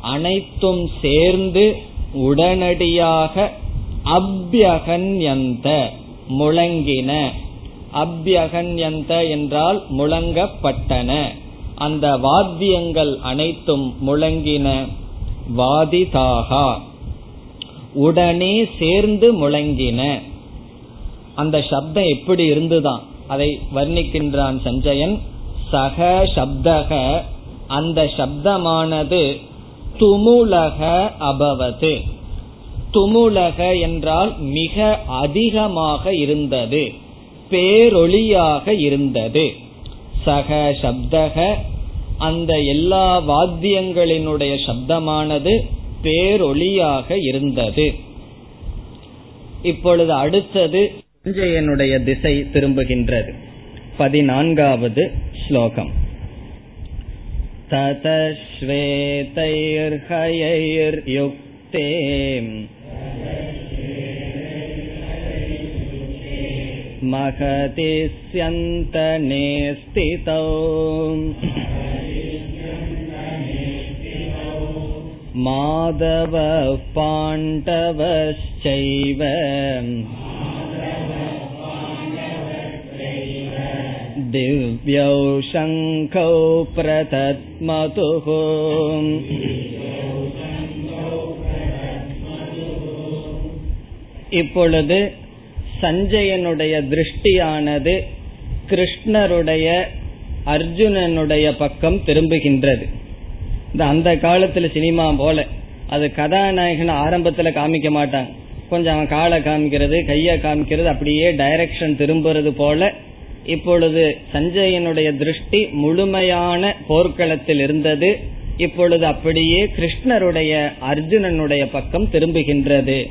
அனைத்தும் 0.00 0.88
சேர்ந்து 1.02 1.76
உடனடியாக 2.12 3.52
அபியகன்யந்த 4.04 5.86
முழங்கின. 6.28 7.32
அபியகன்யந்த 7.94 9.28
என்றால் 9.28 9.82
முழங்கப்பட்டன. 9.98 11.24
அந்த 11.74 12.16
வாத்தியங்கள் 12.16 13.18
அனைத்தும் 13.22 13.94
முழங்கின 14.06 14.88
வாதிதாகா. 15.56 16.80
உடனே 17.92 18.66
சேர்ந்து 18.78 19.34
முழங்கின. 19.34 20.20
அந்த 21.34 21.62
சப்தம் 21.62 22.04
எப்படி 22.04 22.44
இருந்துதான்? 22.44 23.02
அதை 23.26 23.58
வர்ணிக்கின்றான் 23.74 24.60
சஞ்சயன். 24.60 25.18
சக 25.70 26.28
சப்தக 26.34 27.22
அந்த 27.66 28.04
சப்தமானது 28.04 29.40
துமுலக 29.98 31.10
அபவது. 31.20 32.00
துமுலக 32.92 33.80
என்றால் 33.80 34.38
மிக 34.38 34.98
அதிகமாக 35.06 36.14
இருந்தது. 36.14 36.99
பேரொளியாக 37.51 38.73
இருந்தது 38.79 39.45
சக 40.25 40.49
சப்தக 40.81 41.37
அந்த 42.19 42.51
எல்லா 42.65 43.07
வாத்தியங்களினுடைய 43.27 44.53
சப்தமானது 44.65 45.53
பேரொளியாக 46.01 47.17
இருந்தது 47.23 47.87
இப்பொழுது 49.63 50.13
அடுத்தது 50.15 50.81
சஞ்சயனுடைய 51.19 51.93
திசை 52.03 52.33
திரும்புகின்றது 52.53 53.31
பதினான்காவது 53.97 55.03
ஸ்லோகம் 55.43 55.93
ततश्वेतैर्हयैर्युक्ते 60.47 61.85
महति 67.13 67.91
स्यन्तने 68.31 69.47
स्थितौ 69.81 70.43
माधवः 75.45 76.75
पाण्डवश्चैव 76.95 78.01
दिव्यौ 84.35 85.17
शङ्खौ 85.49 86.31
प्रतत्मतुः 86.75 88.27
இப்பொழுது 94.39 94.99
சஞ்சயனுடைய 95.82 96.74
திருஷ்டியானது 96.92 98.00
கிருஷ்ணருடைய 98.70 99.82
அர்ஜுனனுடைய 100.46 101.52
பக்கம் 101.58 102.00
திரும்புகின்றது. 102.06 102.86
இந்த 103.72 103.84
அந்த 103.84 104.14
காலத்துல 104.14 104.72
சினிமா 104.72 105.12
போல. 105.12 105.46
அது 105.88 106.14
கதாநாயகன் 106.14 106.88
ஆரம்பத்துல 106.88 107.50
காமிக்க 107.52 107.90
மாட்டாங்க 107.90 108.28
கொஞ்சம் 108.68 108.94
அவன் 108.94 109.08
காலை 109.08 109.38
காமிக்கிறது 109.38 109.96
கைய 110.06 110.36
காமிக்கிறது 110.36 110.84
அப்படியே 110.84 111.32
டைரக்ஷன் 111.32 111.96
திரும்புறது 111.98 112.50
போல. 112.50 112.92
இப்பொழுது 113.44 114.16
சஞ்சயனுடைய 114.32 115.16
திருஷ்டி 115.16 115.66
முழுமையான 115.66 116.76
போர்க்களத்தில் 116.86 117.60
இருந்தது. 117.60 118.18
இப்பொழுது 118.56 119.06
அப்படியே 119.06 119.64
கிருஷ்ணருடைய 119.64 120.72
அர்ஜுனனுடைய 120.90 121.68
பக்கம் 121.72 122.08
திரும்புகின்றது. 122.12 123.10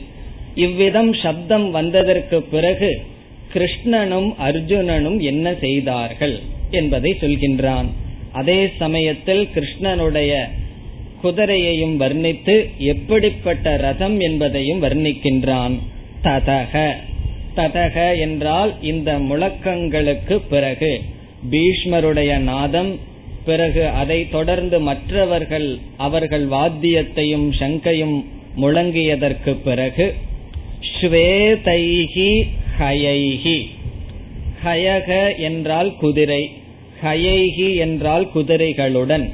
இவ்விதம் 0.55 1.13
சப்தம் 1.13 1.71
வந்ததற்கு 1.71 2.41
பிறகு 2.41 3.01
கிருஷ்ணனும் 3.53 4.33
அர்ஜுனனும் 4.47 5.19
என்ன 5.19 5.53
செய்தார்கள் 5.53 6.39
என்பதை 6.69 7.17
சொல்கின்றான். 7.19 7.85
அதே 8.31 8.69
சமயத்தில் 8.77 9.49
கிருஷ்ணனுடைய 9.55 10.47
குதிரையையும் 11.23 11.95
வர்ணித்து 11.97 12.69
எப்படிப்பட்ட 12.77 13.77
ரதம் 13.77 14.19
என்பதையும் 14.19 14.83
வர்ணிக்கின்றான். 14.83 15.77
ததக. 16.23 16.93
ததக 17.55 18.19
என்றால் 18.19 18.73
இந்த 18.81 19.13
முழக்கங்களுக்கு 19.13 20.41
பிறகு 20.49 21.01
பீஷ்மருடைய 21.51 22.37
நாதம் 22.37 22.99
பிறகு 23.45 23.87
அதை 23.87 24.29
தொடர்ந்து 24.29 24.79
மற்றவர்கள் 24.79 25.77
அவர்கள் 25.97 26.47
வாத்தியத்தையும் 26.47 27.51
சங்கையும் 27.59 28.25
முழங்கியதற்கு 28.57 29.57
பிறகு 29.63 30.13
ஸ்வேதைஹி 30.87 32.43
ஹயைஹி. 32.79 33.65
ஹயக 34.65 35.37
என்றால் 35.37 35.95
குதிரை 35.95 36.51
ஹயைஹி 37.03 37.75
என்றால் 37.75 38.29
குதிரைகளுடன். 38.35 39.29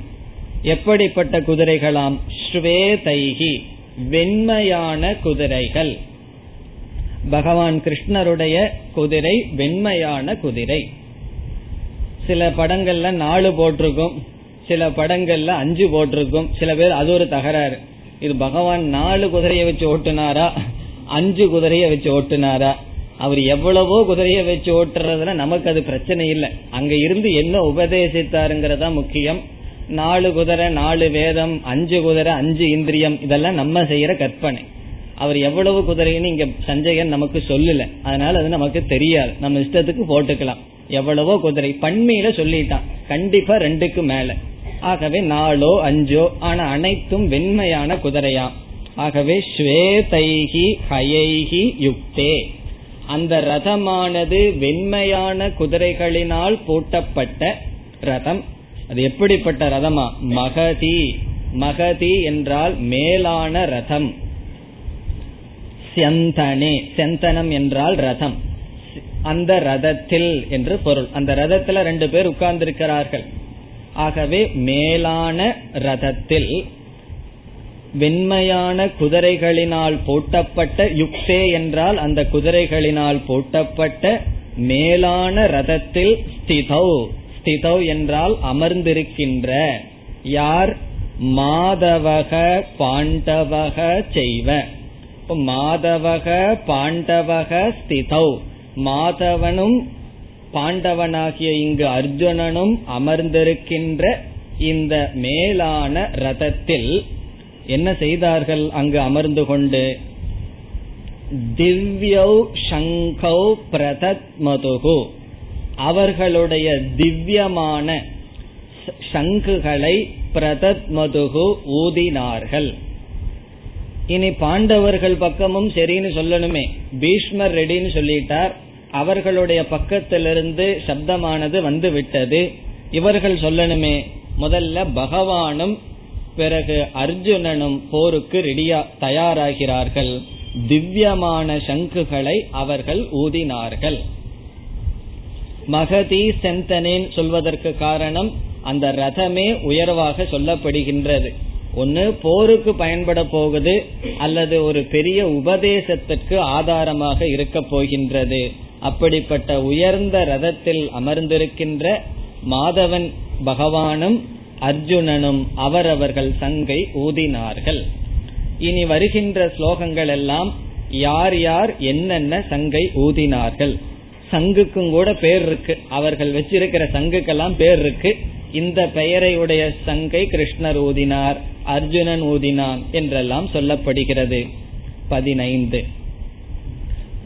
எப்படிப்பட்ட 0.62 1.40
குதிரைகளாம்? 1.40 2.18
ஸ்வேதைஹி 2.52 3.62
வெண்மையான 4.10 5.16
குதிரைகள். 5.16 5.98
பகவான் 7.30 7.82
கிருஷ்ணருடைய 7.86 8.68
குதிரை 8.94 9.46
வெண்மையான 9.56 10.36
குதிரை. 10.36 10.90
சில 12.28 12.50
படங்கள்ல 12.50 13.12
நாலு 13.12 13.54
போட்டிருக்கும் 13.54 14.24
சில 14.68 14.90
படங்கள்ல 14.90 15.46
அஞ்சு 15.46 15.90
போட்டிருக்கும் 15.90 16.50
சில 16.60 16.76
பேர் 16.76 16.92
அது 16.92 17.14
ஒரு 17.14 17.28
தகராறு. 17.28 17.78
இது 18.20 18.36
பகவான் 18.36 18.84
நாலு 18.84 19.30
குதிரையை 19.30 19.66
வச்சு 19.66 19.98
ஓட்டுனாரா? 19.98 20.52
அஞ்சு 21.06 21.46
குதிரைய 21.48 21.90
வச்சு 21.90 22.22
ஓட்டுனாரா? 22.22 22.74
அவர் 23.18 23.42
எவ்வளவோ 23.42 24.06
குதிரைய 24.10 24.46
வச்சு 24.46 24.86
ஓட்டுறதுல 24.86 25.34
நமக்கு 25.34 25.70
அது 25.70 25.84
பிரச்சனை 25.84 26.30
இல்லை. 26.30 26.50
அங்க 26.70 26.96
இருந்து 26.96 27.34
என்ன 27.34 27.60
உபதேசித்தாருங்கிறதா 27.60 28.94
முக்கியம். 28.94 29.42
நாலு 29.88 30.34
குதிரை 30.34 30.70
நாலு 30.70 31.10
வேதம் 31.10 31.64
அஞ்சு 31.64 32.02
குதிரை 32.02 32.34
அஞ்சு 32.34 32.70
இந்திரியம் 32.70 33.22
இதெல்லாம் 33.22 33.54
நம்ம 33.54 33.82
செய்யற 33.82 34.18
கற்பனை. 34.18 34.62
அவர் 35.16 35.38
எவ்வளவு 35.38 35.82
குதிரைன்னு 35.82 36.26
இங்க 36.26 36.48
சஞ்சயன் 36.66 37.08
நமக்கு 37.08 37.44
சொல்லல. 37.48 37.88
அதனால 38.04 38.40
அது 38.40 38.50
நமக்கு 38.50 38.86
தெரியாது. 38.86 39.32
நம்ம 39.40 39.60
இஷ்டத்துக்கு 39.60 40.04
போட்டுக்கலாம். 40.10 40.58
எவ்வளவோ 40.88 41.38
குதிரை. 41.38 41.78
பண்மையில 41.82 42.28
சொல்லிட்டான். 42.40 42.82
கண்டிப்பா 43.08 43.56
ரெண்டுக்கு 43.56 44.02
மேல. 44.02 44.36
ஆகவே 44.80 45.20
நாலோ 45.20 45.82
அஞ்சோ 45.84 46.28
ஆனா 46.40 46.66
அனைத்தும் 46.66 47.32
வெண்மையான 47.32 47.96
குதிரையா 47.96 48.52
ஆகவே 48.96 49.44
ஸ்வேதைகி 49.58 50.76
ஹயைகி 50.90 51.76
யுக்தே. 51.80 52.46
அந்த 53.08 53.42
ரதமானது 53.42 54.58
வெண்மையான 54.58 55.48
குதிரைகளினால் 55.48 56.60
பூட்டப்பட்ட 56.68 57.54
ரதம். 58.02 58.44
அது 58.90 59.02
எப்படிப்பட்ட 59.02 59.70
ரதமா? 59.70 60.10
மகதி. 60.20 61.20
மகதி 61.54 62.24
என்றால் 62.24 62.80
மேலான 62.80 63.66
ரதம். 63.66 64.14
செந்தனே 65.96 66.90
செந்தனம் 66.96 67.52
என்றால் 67.52 67.96
ரதம். 67.96 68.36
அந்த 69.22 69.60
ரதத்தில் 69.60 70.48
என்று 70.48 70.78
பொருள். 70.78 71.08
அந்த 71.14 71.36
ரதத்துல 71.36 71.82
ரெண்டு 71.82 72.10
பேர் 72.10 72.30
உட்கார்ந்திருக்கிறார்கள். 72.30 73.24
ஆகவே 73.94 74.48
மேலான 74.48 75.56
ரதத்தில் 75.74 76.64
வெண்மையான 78.00 78.88
குதிரைகளினால் 79.00 79.98
போட்டப்பட்ட 80.06 80.84
யுக்தே 80.96 81.52
என்றால் 81.52 81.98
அந்த 81.98 82.28
குதிரைகளினால் 82.34 83.20
போட்டப்பட்ட 83.28 84.22
மேலான 84.58 85.46
ரதத்தில் 85.48 86.16
ஸ்திதௌ 86.36 86.90
ஸ்திதௌ 87.38 87.86
என்றால் 87.86 88.36
அமர்ந்திருக்கின்ற. 88.54 89.50
யார்? 90.24 90.78
மாதவக 91.24 92.64
பாண்டவக 92.80 93.78
செய்வ. 94.14 94.58
மாதவக 95.30 96.28
பாண்டவக 96.68 97.72
ஸ்திதௌ. 97.80 98.38
மாதவனும் 98.86 99.78
பாண்டவனாகிய 100.54 101.52
இங்கு 101.60 101.86
அர்ஜுனனும் 101.86 102.74
அமர்ந்திருக்கின்ற 103.00 104.04
இந்த 104.58 105.12
மேலான 105.14 106.10
ரதத்தில் 106.16 106.92
என்ன 107.68 107.94
செய்தார்கள்? 107.94 108.70
அங்கு 108.70 109.00
அமர்ந்து 109.00 109.46
கொண்டு 109.46 109.98
திவ்யௌ 111.58 112.46
சங்கௌ 112.70 113.54
பிரதத் 113.72 114.26
மதுகு 114.46 115.04
அவர்களுடைய 115.76 116.82
திவ்யமான 116.96 118.04
சங்குகளை 119.12 120.10
பிரதத் 120.34 120.88
மதுகு 120.88 121.54
ஊதினார்கள். 121.84 122.74
இனி 124.08 124.32
பாண்டவர்கள் 124.32 125.16
பக்கமும் 125.16 125.70
சரின்னு 125.70 126.12
சொல்லணுமே. 126.18 126.70
பீஷ்மர் 127.00 127.56
ரெடின்னு 127.56 127.90
சொல்லிட்டார். 127.94 128.52
அவர்களுடைய 128.92 129.66
பக்கத்திலிருந்து 129.72 130.78
சப்தமானது 130.88 131.62
வந்து 131.62 131.92
விட்டது 131.92 132.52
இவர்கள் 132.92 133.38
சொல்லணுமே 133.38 134.06
முதல்ல 134.40 134.86
பகவானும் 134.96 135.78
பிறகு 136.36 136.78
அர்ஜுனனும் 137.04 137.78
போருக்கு 137.92 138.38
ரெடியா 138.42 138.80
தயாராகிறார்கள். 139.00 140.14
திவ்யமான 140.68 141.58
சங்குகளை 141.68 142.38
அவர்கள் 142.52 143.02
ஊதினார்கள். 143.24 143.98
மகதி 145.68 146.22
செந்தனேன் 146.44 147.06
சொல்வதற்கு 147.16 147.78
காரணம் 147.78 148.32
அந்த 148.62 148.92
ரதமே 148.92 149.48
உயர்வாக 149.62 150.24
சொல்லப்படுகின்றது. 150.24 151.30
ஒன்னு 151.76 152.04
போருக்கு 152.22 152.76
பயன்பட 152.76 153.24
போகுது 153.24 153.74
அல்லது 154.18 154.64
ஒரு 154.64 154.82
பெரிய 154.84 155.28
உபதேசத்திற்கு 155.28 156.38
ஆதாரமாக 156.38 157.28
இருக்க 157.28 157.62
போகின்றது. 157.62 158.52
அப்படிப்பட்ட 158.80 159.62
உயர்ந்த 159.62 160.18
ரதத்தில் 160.26 160.82
அமர்ந்திருக்கின்ற 161.00 161.86
மாதவன் 162.50 163.08
பகவானும் 163.46 164.18
அர்ஜுனனும் 164.62 165.44
அவரவர்கள் 165.56 166.32
சங்கை 166.40 166.88
ஊதினார்கள். 166.94 167.84
இனி 168.60 168.86
வருகின்ற 168.86 169.54
ஸ்லோகங்கள் 169.58 170.08
எல்லாம் 170.08 170.54
யார் 170.90 171.40
யார் 171.40 171.80
என்னென்ன 171.80 172.44
சங்கை 172.50 172.92
ஊதினார்கள். 172.96 173.78
சங்குக்கும் 174.32 174.90
கூட 174.90 175.14
பேர் 175.14 175.42
இருக்கு. 175.42 175.78
அவர்கள் 175.90 176.34
வச்சிருக்கிற 176.34 176.88
சங்குக்கெல்லாம் 176.94 177.56
பேர் 177.56 177.80
இருக்கு. 177.80 178.16
இந்த 178.54 178.88
பெயரை 178.88 179.38
உடைய 179.38 179.74
சங்கை 179.86 180.28
கிருஷ்ணர் 180.32 180.62
ஊதினார் 180.62 181.36
அர்ஜுனன் 181.64 182.22
ஊதினான் 182.22 182.80
என்றெல்லாம் 182.92 183.50
சொல்லப்படுகிறது. 183.54 184.48
பதினைந்து. 185.08 185.84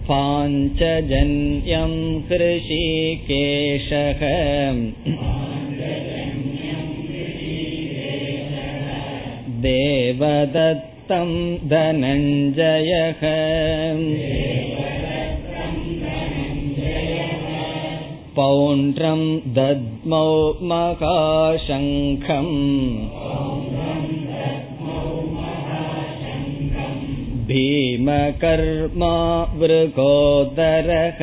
பாஞ்சஜன்யம் 0.08 2.22
கிருஷிகேஷக. 2.30 4.22
देवदत्तं 9.67 11.31
धनञ्जयः 11.73 13.23
पौण्ड्रं 18.37 19.23
दद्मौ 19.57 20.31
मकाशङ्खम् 20.71 22.55
भीमकर्मा 27.49 29.15
वृकोदरः 29.61 31.21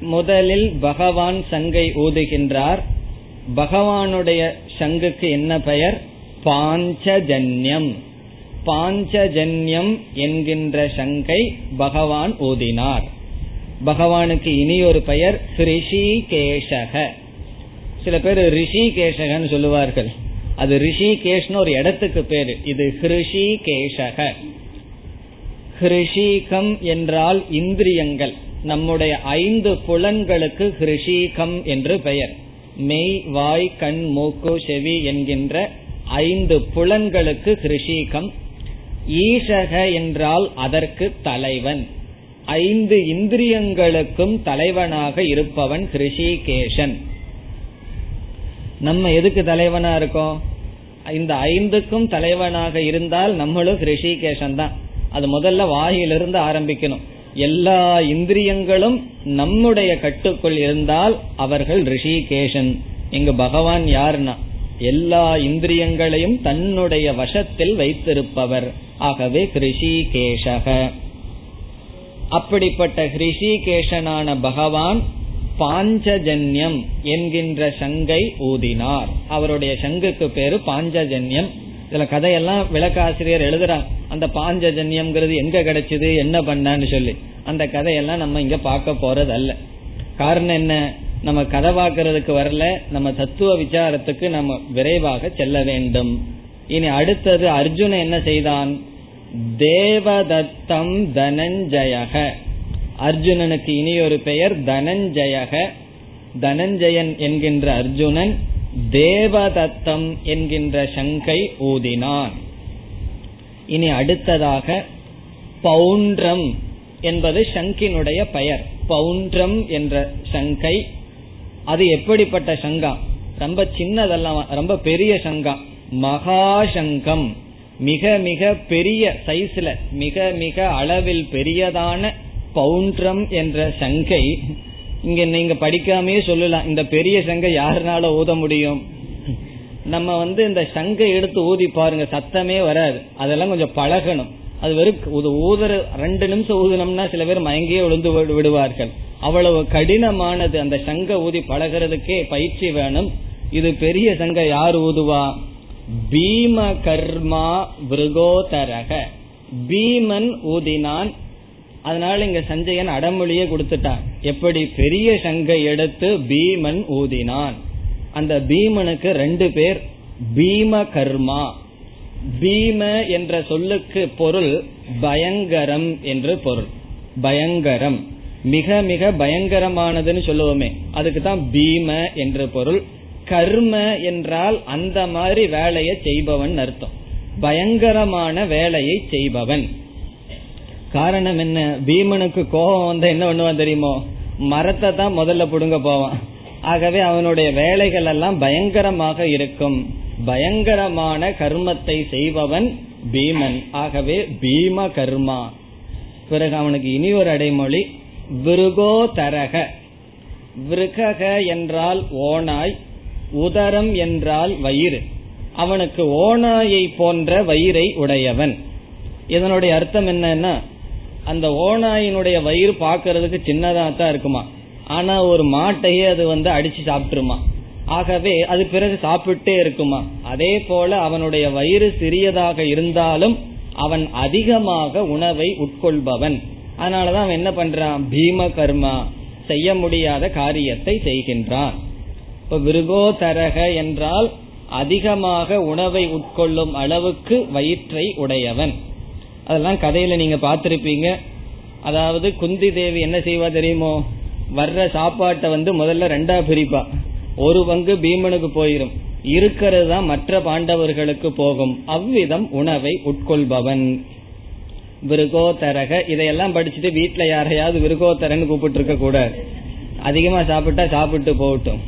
முதலில் 0.00 0.72
பகவான் 0.80 1.44
சங்கை 1.50 1.92
ஊதுகின்றார். 1.94 2.78
பகவானுடைய 3.56 4.50
சங்குக்கு 4.78 5.30
என்ன 5.30 5.60
பெயர்? 5.60 6.00
பாஞ்சஜன்யம். 6.44 7.94
பாஞ்சஜன்யம் 8.66 9.98
என்கின்ற 10.14 10.92
சங்கை 10.96 11.54
பகவான் 11.76 12.36
ஊதினார். 12.40 13.02
பகவானுக்கு 13.86 14.46
இனி 14.46 14.82
ஒரு 14.82 15.02
பெயர் 15.02 15.40
ரிஷிகேஷக. 15.56 17.04
சில 18.04 18.18
பேர் 18.18 18.38
ரிஷிகேஷகன்னு 18.38 19.50
சொல்லுவார்கள். 19.50 20.08
அது 20.56 20.78
ரிஷிகேஷ்னு 20.78 21.56
ஒரு 21.56 21.70
இடத்துக்கு 21.70 22.22
பேரு. 22.22 22.56
இது 22.64 22.98
ஹிருஷிகேஷக. 23.02 24.28
ஹிருஷிகம் 25.80 26.80
என்றால் 26.80 27.44
இந்திரியங்கள். 27.50 28.34
நம்முடைய 28.62 29.16
ஐந்து 29.16 29.70
புலன்களுக்கு 29.88 30.72
ஹிருஷீகம் 30.80 31.62
என்று 31.64 32.00
பெயர். 32.00 32.32
மெய் 32.76 33.20
வாய் 33.20 33.70
கண் 33.78 34.10
மூக்கு 34.10 34.60
செவி 34.66 35.02
என்கின்ற 35.04 35.70
ஐந்து 36.04 36.58
புலன்களுக்கு 36.58 37.52
ஹிருஷீகம். 37.62 38.30
ஈசக 39.08 39.92
என்றால் 39.92 40.50
அதற்கு 40.54 41.12
தலைவன். 41.22 41.86
ஐந்து 42.44 42.96
இந்திரியங்களுக்கும் 42.96 44.42
தலைவனாக 44.42 45.24
இருப்பவன் 45.24 45.88
ஹிருஷிகேஷன் 45.92 46.96
நம்ம 48.80 49.12
எதுக்கு 49.12 49.44
தலைவனா 49.44 49.96
இருக்கோம்? 49.96 50.42
இந்த 51.12 51.34
ஐந்துக்கும் 51.34 52.08
தலைவனாக 52.08 52.82
இருந்தால் 52.82 53.34
நம்மளும் 53.34 53.80
ஹிருஷிகேஷன் 53.80 54.54
தான். 54.54 54.72
அது 55.10 55.42
முதல்ல 55.42 55.68
வாயிலிருந்து 55.68 56.38
ஆரம்பிக்கணும். 56.38 57.00
எல்லா 57.34 58.00
இந்திரியங்களும் 58.00 59.10
நம்முடைய 59.24 59.98
கட்டுக்குள் 59.98 60.56
இருந்தால் 60.56 61.18
அவர்கள் 61.36 61.82
ரிஷிகேஷன் 61.82 62.76
இங்கு 63.10 63.34
பகவான் 63.34 63.84
யாருன்னா 63.84 64.36
எல்லா 64.78 65.36
இந்திரியங்களையும் 65.36 66.42
தன்னுடைய 66.42 67.12
வசத்தில் 67.12 67.74
வைத்திருப்பவர். 67.74 68.72
ஆகவே 68.98 69.50
கிருஷிகேஷக 69.54 70.90
அப்படிப்பட்ட 72.28 73.06
ஹிருஷிகேஷனான 73.06 74.36
பகவான் 74.40 75.02
பாஞ்சஜன்யம் 75.58 76.86
என்கின்ற 77.02 77.74
சங்கை 77.78 78.34
ஊதினார். 78.40 79.08
அவருடைய 79.28 79.76
சங்குக்கு 79.82 80.24
பேரு 80.24 80.60
பாஞ்சஜன்யம். 80.66 81.50
இதுல 81.92 82.08
கதையெல்லாம் 82.08 82.74
விளக்காசிரியர் 82.74 83.42
எழுதுறாங்க 83.42 83.84
அந்த 84.08 84.26
பாஞ்சஜன்யம்ங்கிறது 84.26 85.34
எங்க 85.34 85.62
கிடைச்சது 85.62 86.16
என்ன 86.16 86.40
பண்ணான்னு 86.40 86.90
சொல்லி. 86.90 87.16
அந்த 87.44 87.66
கதையெல்லாம் 87.66 88.18
நம்ம 88.18 88.40
இங்க 88.40 88.56
பார்க்க 88.56 88.90
போறது 88.90 89.28
அல்ல 89.28 89.56
காரணம் 90.16 90.54
என்ன? 90.54 90.94
நம்ம 91.22 91.44
கதை 91.44 91.70
பார்க்கறதுக்கு 91.70 92.32
வரல 92.32 92.64
நம்ம 92.90 93.12
தத்துவ 93.12 93.58
விசாரத்துக்கு 93.58 94.28
நம்ம 94.28 94.60
விரைவாக 94.72 95.30
செல்ல 95.36 95.62
வேண்டும். 95.62 96.26
இனி 96.68 96.86
அடுத்தது 96.86 97.48
அர்ஜுன 97.48 98.00
என்ன 98.00 98.20
செய்தான்? 98.20 98.80
தேவதத்தம் 99.58 101.08
தனஞ்சயக. 101.14 102.28
அர்ஜுனனுக்கு 103.06 103.68
இனி 103.68 104.00
ஒரு 104.00 104.18
பெயர் 104.18 104.64
தனஞ்சயக. 104.64 105.56
தனஞ்சயன் 106.40 107.16
என்கின்ற 107.16 107.72
அர்ஜுனன் 107.72 108.38
தேவதத்தம் 108.90 110.16
என்கின்ற 110.22 110.88
சங்கை 110.94 111.50
ஊதினான். 111.60 112.30
இனி 113.66 113.88
அடுத்ததாக 113.88 114.84
பௌண்ட்ரம் 115.62 116.54
என்பது 117.00 117.46
சங்கினுடைய 117.54 118.24
பெயர். 118.32 118.66
பவுன்றம் 118.86 119.68
என்ற 119.68 120.12
சங்கை 120.32 120.86
அது 121.64 121.86
எப்படிப்பட்ட 121.86 122.52
சங்கா? 122.52 122.96
ரொம்ப 123.38 123.68
சின்னதெல்லாம் 123.78 124.44
ரொம்ப 124.48 124.78
பெரிய 124.78 125.14
சங்கா. 125.14 125.56
மகாசங்கம் 126.00 127.28
மிக 127.78 128.18
மிக 128.18 128.54
பெரிய 128.68 129.16
சைஸ்ல 129.26 129.74
மிக 129.92 130.32
மிக 130.38 130.68
அளவில் 130.68 131.28
பெரியதான 131.32 132.10
பவுன்றம் 132.52 133.30
என்ற 133.30 133.74
சங்கை 133.78 134.40
இங்க 135.04 135.24
நீங்க 135.24 135.54
படிக்காமயே 135.54 136.22
சொல்லலாம். 136.22 136.68
இந்த 136.68 136.84
பெரிய 136.84 137.22
சங்கை 137.22 137.54
யாருனால 137.54 138.02
ஊத 138.14 138.34
முடியும்? 138.34 138.82
நம்ம 139.84 140.16
வந்து 140.16 140.46
இந்த 140.46 140.68
சங்கை 140.74 141.10
எடுத்து 141.10 141.42
ஊதி 141.42 141.66
பாருங்க 141.66 142.06
சத்தமே 142.10 142.64
வராது. 142.64 142.98
அதெல்லாம் 143.16 143.48
கொஞ்சம் 143.48 143.76
பழகணும். 143.76 144.30
அது 144.60 144.74
வெறும் 144.74 144.96
ஊதுற 145.50 145.82
ரெண்டு 145.96 146.28
நிமிஷம் 146.28 146.58
ஊதுனோம்னா 146.62 147.10
சில 147.10 147.24
பேர் 147.24 147.42
மயங்கியே 147.42 147.82
விழுந்து 147.82 148.34
விடுவார்கள். 148.34 148.90
அவ்வளவு 149.20 149.66
கடினமானது 149.72 150.60
அந்த 150.60 150.78
சங்க 150.78 151.20
ஊதி 151.20 151.38
பழகிறதுக்கே 151.38 152.22
பயிற்சி 152.28 152.70
வேணும். 152.70 153.10
இது 153.50 153.74
பெரிய 153.74 154.14
சங்க 154.14 154.46
யார் 154.46 154.78
ஊதுவா? 154.78 155.24
பீம 156.10 156.74
கர்மா 156.84 157.66
விருகோதரக. 157.90 158.98
பீமன் 159.68 160.28
ஊதினான் 160.48 161.10
அதனால 161.82 162.24
இங்க 162.24 162.40
சஞ்சயன் 162.40 162.88
அடமொழியே 162.88 163.48
கொடுத்துட்டான் 163.48 163.98
எப்படி? 164.20 164.66
பெரிய 164.66 165.18
சங்கை 165.22 165.64
எடுத்து 165.64 166.18
பீமன் 166.18 166.84
ஊதினான். 166.88 167.52
அந்த 168.12 168.40
பீமனுக்கு 168.48 169.10
ரெண்டு 169.10 169.50
பேர் 169.50 169.80
பீம 170.36 170.86
கர்மா. 170.94 171.52
பீம 172.40 173.08
என்ற 173.08 173.44
சொல்லுக்கு 173.48 174.08
பொருள் 174.08 174.62
பயங்கரம் 175.00 175.98
என்று 176.02 176.38
பொருள். 176.38 176.66
பயங்கரம். 177.20 178.06
மிக 178.44 178.82
மிக 178.82 179.10
பயங்கரமானதுன்னு 179.10 180.22
சொல்லுவோமே. 180.26 180.72
அதுக்கு 180.92 181.22
தான் 181.22 181.48
பீம 181.52 182.14
என்று 182.14 182.48
பொருள். 182.48 182.82
கர்ம 183.24 183.98
என்றால் 183.98 184.64
அந்த 184.64 185.06
மாதிரி 185.06 185.46
வேலையை 185.46 185.98
செய்பவன் 186.02 186.58
அர்த்தம். 186.58 186.90
பயங்கரமான 187.40 188.44
வேலையை 188.44 189.02
செய்பவன். 189.10 189.68
காரணம் 190.92 191.38
என்ன? 191.38 191.78
பீமனுக்கு 191.86 192.48
கோபம் 192.48 192.86
வந்து 192.86 193.08
என்ன 193.08 193.24
பண்ணுவான் 193.26 193.56
தெரியுமோ? 193.56 194.02
மரத்தை 194.38 194.94
தான் 194.94 195.18
முதல்ல 195.18 195.44
புடுங்க 195.52 195.78
போவான். 195.82 196.18
ஆகவே 196.60 196.98
அவனுடைய 196.98 197.50
வேலைகள் 197.50 198.04
எல்லாம் 198.04 198.38
பயங்கரமாக 198.38 199.26
இருக்கும். 199.26 199.78
பயங்கரமான 200.24 201.30
கர்மத்தை 201.30 202.08
செய்பவன் 202.08 202.78
பீமன். 203.12 203.64
ஆகவே 203.70 204.16
பீம 204.40 204.86
கர்மா. 204.96 205.40
பிறகு 206.28 206.56
அவனுக்கு 206.56 206.92
இனி 206.92 207.12
ஒரு 207.12 207.30
அடைமொழி 207.30 207.82
விருகோதரக 208.44 209.62
விருகக 210.70 211.46
என்றால் 211.46 212.00
ஓனாய் 212.12 212.74
உதரம் 213.32 213.94
என்றால் 213.94 214.52
வயிறு. 214.60 215.00
அவனுக்கு 215.56 216.02
ஓனாயை 216.20 216.90
போன்ற 216.96 217.42
வயிறை 217.42 217.94
உடையவன். 217.94 218.56
இதனுடைய 219.26 219.74
அர்த்தம் 219.74 220.06
என்னன்னா 220.06 220.52
அந்த 221.24 221.48
ஓநாயினுடைய 221.48 222.42
வயிறு 222.42 222.72
பார்க்கறதுக்கு 222.72 223.38
சின்னதா 223.46 223.96
தான் 223.96 224.08
இருக்குமா? 224.08 224.44
ஆனா 224.86 225.24
ஒரு 225.24 225.44
மாட்டையே 225.44 226.08
அது 226.08 226.26
வந்து 226.26 226.50
அடிச்சு 226.50 226.82
சாப்பிட்டுருமா? 226.86 227.38
ஆகவே 227.86 228.40
அது 228.40 228.66
பிறகு 228.66 228.98
சாப்பிட்டே 229.02 229.60
இருக்குமா? 229.60 230.04
அதே 230.22 230.58
போல 230.60 230.98
அவனுடைய 230.98 231.50
வயிறு 231.50 231.96
சிறியதாக 231.98 232.64
இருந்தாலும் 232.64 233.38
அவன் 233.74 234.08
அதிகமாக 234.12 235.04
உணவை 235.04 235.56
உட்கொள்பவன். 235.58 236.42
அதனாலதான் 236.78 237.26
அவன் 237.26 237.44
என்ன 237.44 237.50
பண்றான்? 237.50 238.02
பீம 238.10 238.48
கர்மா 238.48 239.04
செய்ய 239.46 239.74
முடியாத 239.74 240.28
காரியத்தை 240.28 241.00
செய்கின்றான். 241.04 241.72
இப்ப 242.42 242.58
விருகோதரக 242.58 243.74
என்றால் 243.74 244.30
அதிகமாக 244.68 245.60
உணவை 245.60 246.08
உட்கொள்ளும் 246.08 246.72
அளவுக்கு 246.72 247.46
வயிற்றை 247.52 248.12
உடையவன். 248.16 248.74
அதெல்லாம் 249.50 249.82
கதையில 249.84 250.16
நீங்க 250.16 250.36
பார்த்திருப்பீங்க. 250.46 251.08
அதாவது 251.82 252.28
குந்தி 252.34 252.68
தேவி 252.72 253.00
என்ன 253.00 253.18
செய்வா 253.18 253.48
தெரியுமோ? 253.52 253.92
வர்ற 254.56 254.90
சாப்பாட்டை 254.90 255.48
வந்து 255.50 255.70
முதல்ல 255.80 256.08
ரெண்டா 256.14 256.36
பிரிப்பா. 256.48 256.82
ஒரு 257.36 257.60
பங்கு 257.66 257.92
பீமனுக்கு 257.96 258.48
போயிரும். 258.54 258.92
இருக்கிறது 259.36 259.88
தான் 259.88 260.04
மற்ற 260.04 260.38
பாண்டவர்களுக்கு 260.40 261.28
போகும். 261.28 261.74
அவ்விதம் 261.86 262.46
உணவை 262.50 262.92
உட்கொள்பவன். 263.04 263.84
விருகோதரக 265.10 266.10
இதையெல்லாம் 266.10 266.54
படிச்சுட்டு 266.54 266.88
வீட்டுல 266.98 267.26
யாரையாவது 267.26 267.78
விருகோத்தரன்னு 267.84 268.46
கூப்பிட்டு 268.46 268.78
இருக்க 268.78 268.96
கூடாது. 268.96 269.34
அதிகமா 270.02 270.42
சாப்பிட்டா 270.42 270.86
சாப்பிட்டு 270.86 271.34
போகட்டும். 271.36 271.80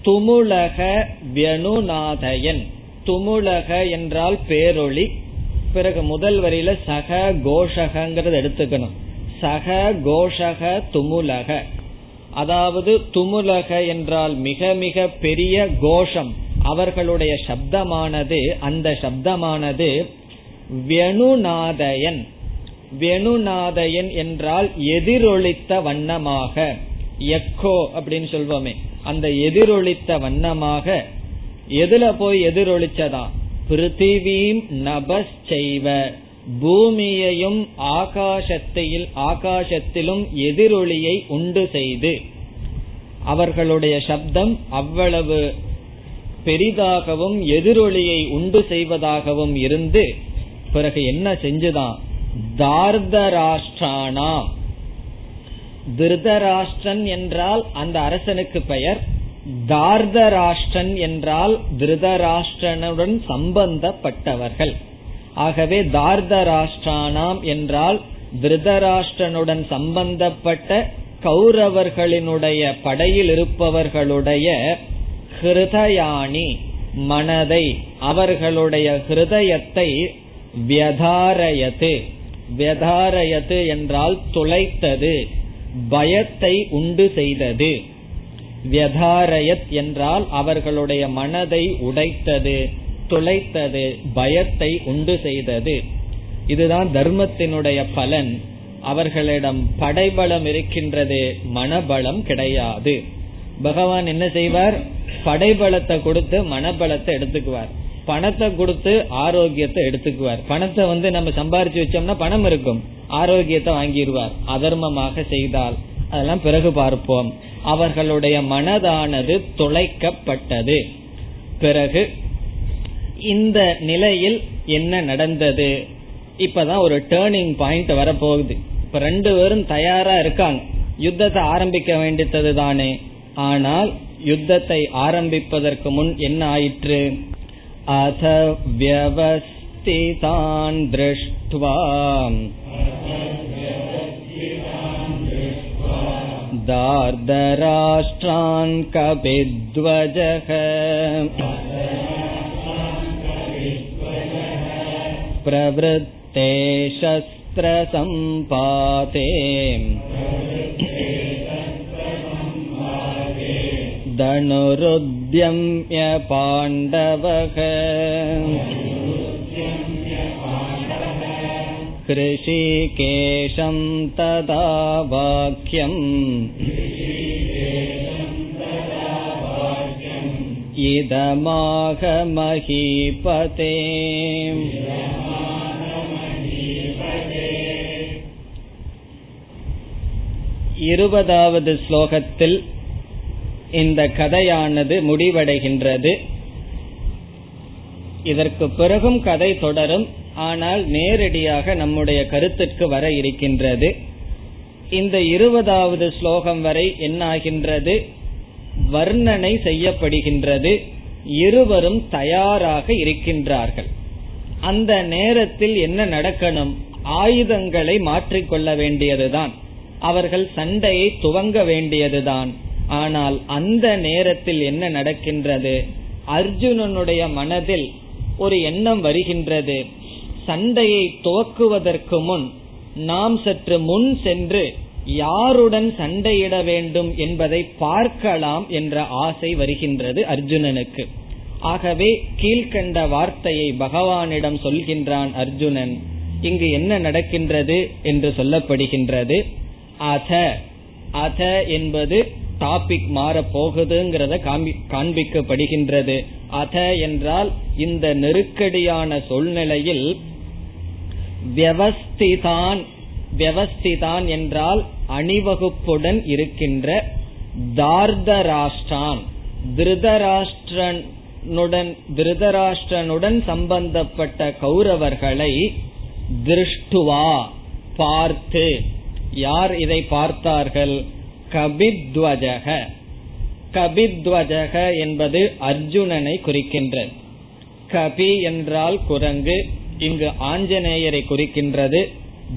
துமுலக 0.05 1.07
வியனுநாதயன். 1.35 2.67
துமுலக 3.07 3.91
என்றால் 3.91 4.39
பேரொளி. 4.49 5.11
பிறகு 5.73 6.03
முதல் 6.03 6.43
வரியில 6.43 6.79
சக 6.87 7.33
கோஷகங்கிறது 7.45 8.39
எடுத்துக்கணும். 8.43 8.97
சக 9.41 9.93
கோஷக 10.05 10.83
துமுலக. 10.93 11.63
அதாவது 12.31 12.99
துமுலக 13.15 13.87
என்றால் 13.87 14.35
மிக 14.35 14.75
மிக 14.75 15.09
பெரிய 15.09 15.69
கோஷம். 15.81 16.35
அவர்களுடைய 16.63 17.35
சப்தமானது 17.47 18.41
அந்த 18.61 18.99
சப்தமானது 19.01 20.11
வெணுநாதயன் 20.89 22.27
வெணுநாதயன் 22.99 24.13
என்றால் 24.15 24.71
எதிரொலித்த 24.79 25.83
வண்ணமாக. 25.83 26.77
எக்கோ 27.19 27.77
அப்படின்னு 27.95 28.29
சொல்வோமே. 28.31 28.75
அந்த 29.03 29.29
எதிரொலித்த 29.29 30.21
வண்ணமாக 30.21 31.07
எதுல 31.69 32.17
போய் 32.19 32.43
எதிரொலிச்சதா? 32.43 33.25
பிருத்திவீம் 33.69 34.63
நபஸ் 34.85 35.35
செய்வ 35.49 36.13
பூமியையும் 36.61 37.69
ஆகாசத்தில் 37.77 39.09
ஆகாசத்திலும் 39.17 40.27
எதிரொலியை 40.35 41.23
உண்டு 41.29 41.69
செய்து. 41.73 42.21
அவர்களுடைய 43.25 44.01
சப்தம் 44.01 44.59
அவ்வளவு 44.69 45.55
பெரிதாகவும் 46.45 47.43
எதிரொலியை 47.47 48.29
உண்டு 48.29 48.67
செய்வதாகவும் 48.69 49.57
இருந்து 49.57 50.15
பிறகு 50.73 51.05
என்ன 51.05 51.33
செஞ்சுதான்? 51.33 51.95
தார்தராஷ்டிரானா 52.59 54.33
திருதராஷ்டிரன் 55.99 57.05
என்றால் 57.05 57.63
அந்த 57.73 58.01
அரசனுக்கு 58.01 58.61
பெயர். 58.63 59.01
தார்தராஷ்டிரன் 59.69 60.95
என்றால் 60.97 61.59
திருதராஷ்டிரனுடன் 61.79 63.15
சம்பந்தப்பட்டவர்கள். 63.29 64.75
ஆகவே 65.35 65.83
தார்தராஷ்டிரானாம் 65.83 67.41
என்றால் 67.41 68.01
திருதராஷ்டிரனுடன் 68.43 69.67
சம்பந்தப்பட்ட 69.69 70.91
கௌரவர்களினுடைய 71.23 72.75
படையில் 72.83 73.29
இருப்பவர்களுடைய 73.29 74.49
ஹிருதயானி 75.41 76.49
மனதை 76.95 77.65
அவர்களுடைய 77.99 79.03
ஹிருதயத்தை 79.09 79.89
வியதாரயத்து 80.69 81.93
வெதாரயது 82.59 83.67
என்றால் 83.67 84.21
துளைத்தது 84.35 85.27
பயத்தை 85.89 86.67
உண்டு 86.71 87.13
செய்தது. 87.15 87.81
வியதாரயத் 88.71 89.69
என்றால் 89.69 90.27
அவர்களுடைய 90.31 91.09
மனதை 91.09 91.77
உடைத்தது 91.81 92.69
துளைத்தது 93.09 93.99
பயத்தை 94.15 94.81
உண்டு 94.85 95.21
செய்தது. 95.23 95.83
இதுதான் 96.47 96.89
தர்மத்தினுடைய 96.95 97.85
பலன். 97.95 98.41
அவர்களிடம் 98.81 99.71
படைபலம் 99.79 100.47
இருக்கின்றது 100.47 101.37
மனபலம் 101.55 102.23
கிடையாது. 102.23 103.03
பகவான் 103.63 104.07
என்ன 104.07 104.29
செய்வார்? 104.29 104.79
படைபலத்தை 105.25 106.03
கொடுத்து 106.03 106.43
மனபலத்தை 106.43 107.15
எடுத்துக்குவார். 107.21 107.69
பணத்தை 108.11 108.47
கொடுத்து 108.61 108.93
ஆரோக்கியத்தை 109.25 109.83
எடுத்துக்குவார். 109.89 110.41
பணத்தை 110.53 110.85
வந்து 110.93 111.09
நம்ம 111.17 111.33
சம்பாரிச்சு 111.41 111.83
வச்சோம்னா 111.83 112.17
பணம் 112.25 112.47
இருக்கும். 112.51 112.81
ஆரோக்கியத்தை 113.21 113.73
வாங்கிடுவார். 113.79 114.35
அதர்மமாக 114.55 115.25
செய்தால். 115.35 115.77
அதெல்லாம் 116.13 116.43
பிறகு 116.47 116.71
பார்ப்போம். 116.81 117.29
அவர்களுடைய 117.73 118.37
மனதானது 118.53 119.35
துளைக்கப்பட்டது. 119.59 120.79
பிறகு 121.65 122.03
இந்த 123.33 123.59
நிலையில் 123.89 124.39
என்ன 124.79 125.01
நடந்தது? 125.11 125.71
இப்பதான் 126.47 126.85
ஒரு 126.87 126.97
டேர்னிங் 127.11 127.55
பாயிண்ட் 127.63 127.91
வரப்போகுது. 128.01 128.55
இப்ப 128.85 129.01
ரெண்டு 129.09 129.31
பேரும் 129.39 129.65
தயாரா 129.73 130.15
இருக்காங்க. 130.19 130.61
யுத்தத்தை 131.07 131.43
ஆரம்பிக்க 131.55 131.91
வேண்டியது 132.03 132.53
தானே 132.63 132.91
ஆனால் 133.51 133.91
யுத்தத்தை 134.31 134.79
ஆரம்பிப்பதற்கு 135.05 135.89
முன் 135.97 136.11
என்ன 136.29 136.41
ஆயிற்று? 136.55 136.99
अथ 137.93 138.21
व्यवस्थितान् 138.81 140.77
दृष्ट्वा 140.91 141.71
दार्दराष्ट्रान् 146.69 148.75
कपिध्वजः 148.97 150.53
प्रवृत्ते 155.49 156.47
शस्त्रसम्पाते 157.01 159.27
धनुरुद्ध 164.23 165.20
धनुरुद्यम्य 165.30 166.02
पाण्डवः 166.30 167.56
कृषिकेशं 172.08 173.78
तदा 174.18 174.66
वाक्यम् 175.12 176.00
इदमाह 180.94 182.02
महीपते 182.38 183.74
இருபதாவது 190.88 191.74
ஸ்லோகத்தில் 191.84 192.58
இந்த 193.73 194.09
கதையானது 194.09 195.03
முடிவடைகின்றது. 195.03 196.17
இதற்கு 198.25 198.71
பிறகும் 198.71 199.23
கதை 199.23 199.59
தொடரும். 199.59 200.09
ஆனால் 200.35 200.87
நேரடியாக 200.87 201.75
நம்முடைய 201.75 202.27
கருத்திற்கு 202.27 202.89
வர 202.89 203.13
இருக்கின்றது. 203.13 203.97
இந்த 204.91 205.23
இருபதாவது 205.23 206.13
ஸ்லோகம் 206.19 206.61
வரை 206.61 206.95
என்னாகின்றது? 206.99 208.07
வர்ணனை 208.93 209.55
செய்யப்படுகின்றது. 209.65 210.83
இருவரும் 211.25 212.09
தயாராக 212.09 212.93
இருக்கின்றார்கள். 212.93 213.89
அந்த 214.61 215.03
நேரத்தில் 215.03 215.77
என்ன 215.77 216.07
நடக்கணும்? 216.07 216.75
ஆயுதங்களை 217.03 217.99
மாற்றிக்கொள்ள 217.99 218.77
வேண்டியதுதான். 218.77 219.53
அவர்கள் 219.99 220.51
சண்டையை 220.55 221.13
துவங்க 221.23 221.65
வேண்டியதுதான். 221.65 222.69
ஆனால் 222.91 223.37
அந்த 223.47 223.97
நேரத்தில் 223.97 224.61
என்ன 224.61 224.89
நடக்கின்றது? 224.89 225.75
அர்ஜுனனுடைய 226.29 227.33
மனதில் 227.33 227.91
ஒரு 228.37 228.61
எண்ணம் 228.61 229.01
வருகின்றது. 229.01 229.87
சண்டையை 230.47 231.03
துவக்குவதற்கு 231.23 232.19
முன் 232.25 232.47
நாம் 232.95 233.37
சற்று 233.45 233.77
முன் 233.81 234.21
சென்று 234.23 234.63
யாருடன் 235.05 235.95
சண்டையிட 235.99 236.65
வேண்டும் 236.65 237.17
என்பதை 237.17 237.61
பார்க்கலாம் 237.79 238.65
என்ற 238.69 239.05
ஆசை 239.05 239.55
வருகின்றது 239.55 240.25
அர்ஜுனனுக்கு. 240.25 241.05
ஆகவே 241.61 242.11
கீழ்கண்ட 242.41 243.09
வார்த்தையை 243.09 243.69
பகவானிடம் 243.79 244.59
சொல்கின்றான் 244.65 245.31
அர்ஜுனன் 245.35 245.95
இங்கு 246.41 246.71
என்ன 246.71 246.99
நடக்கின்றது 246.99 247.79
என்று 248.03 248.35
சொல்லப்படுகின்றது. 248.37 249.39
அத 249.97 250.61
அத 251.11 251.41
என்பது 251.69 252.19
டாபிக் 252.63 253.09
மாற 253.17 253.37
போகுதுங்கிறத 253.55 254.35
காண்பிக்கப்படுகின்றது. 254.95 256.17
அத 256.61 256.77
என்றால் 257.09 257.51
இந்த 257.85 258.07
நெருக்கடியான 258.23 259.11
சூழ்நிலையில் 259.29 260.07
வியவஸ்திதான் 261.57 262.81
வியவஸ்திதான் 263.39 264.25
என்றால் 264.37 264.81
அணிவகுப்புடன் 265.19 266.21
இருக்கின்ற 266.35 266.89
தார்தராஷ்டான் 267.79 269.21
திருதராஷ்டிரனுடன் 269.77 271.91
திருதராஷ்டிரனுடன் 272.17 273.39
சம்பந்தப்பட்ட 273.51 274.41
கௌரவர்களை 274.63 275.53
திருஷ்டுவா 276.49 277.29
பார்த்து. 278.01 278.67
யார் 279.47 279.73
இதை 279.85 280.01
பார்த்தார்கள்? 280.15 280.97
கபித்வஜக. 281.53 282.87
கபித்வஜக 283.73 284.99
என்பது 284.99 285.53
அர்ஜுனனை 285.61 286.41
குறிக்கின்றது. 286.47 287.13
கபி 287.93 288.43
என்றால் 288.43 289.01
குரங்கு 289.07 289.69
இங்கு 289.99 290.29
ஆஞ்சநேயரை 290.41 291.23
குறிக்கின்றது. 291.31 292.09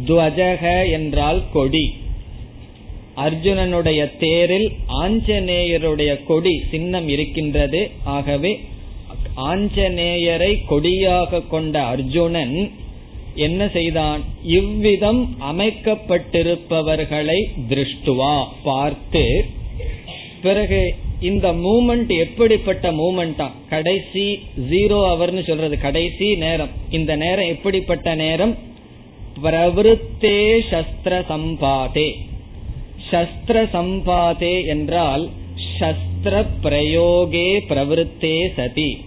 துவஜக 0.05 0.91
என்றால் 0.91 1.43
கொடி. 1.53 1.93
அர்ஜுனனுடைய 3.17 4.17
தேரில் 4.19 4.71
ஆஞ்சநேயருடைய 5.01 6.23
கொடி 6.23 6.63
சின்னம் 6.71 7.07
இருக்கின்றது. 7.07 7.91
ஆகவே 8.03 8.59
ஆஞ்சநேயரை 9.37 10.61
கொடியாக 10.69 11.47
கொண்ட 11.47 11.83
அர்ஜுனன் 11.83 12.71
என்ன 13.35 13.69
செய்தான்? 13.73 14.23
இவ்விதம் 14.43 15.35
அமைக்கப்பட்டிருப்பவர்களை 15.39 17.43
திருஷ்டுவா? 17.69 18.45
பார்த்து 18.63 19.45
பிறகு 20.41 20.95
இந்த 21.19 21.53
மூமெண்ட் 21.53 22.17
எப்படிப்பட்ட 22.17 22.91
மூமெண்டா 22.91 23.51
கடைசி 23.69 24.39
ஜீரோ 24.69 25.13
அவர்னு 25.13 25.47
சொல்றது 25.47 25.79
கடைசி 25.79 26.35
நேரம். 26.35 26.69
இந்த 26.89 27.15
நேரம் 27.15 27.47
எப்படிப்பட்ட 27.47 28.15
நேரம்? 28.15 28.57
பிரவருத்தே 29.43 30.61
சஸ்திர 30.69 31.05
சம்பாதே. 31.05 32.13
சஸ்திர 33.11 33.47
சம்பாதே 33.47 34.65
என்றால் 34.65 35.29
சஸ்திர 35.79 36.45
பிரயோகே 36.63 37.59
பிரவருத்தே 37.69 38.47
சதி. 38.55 38.97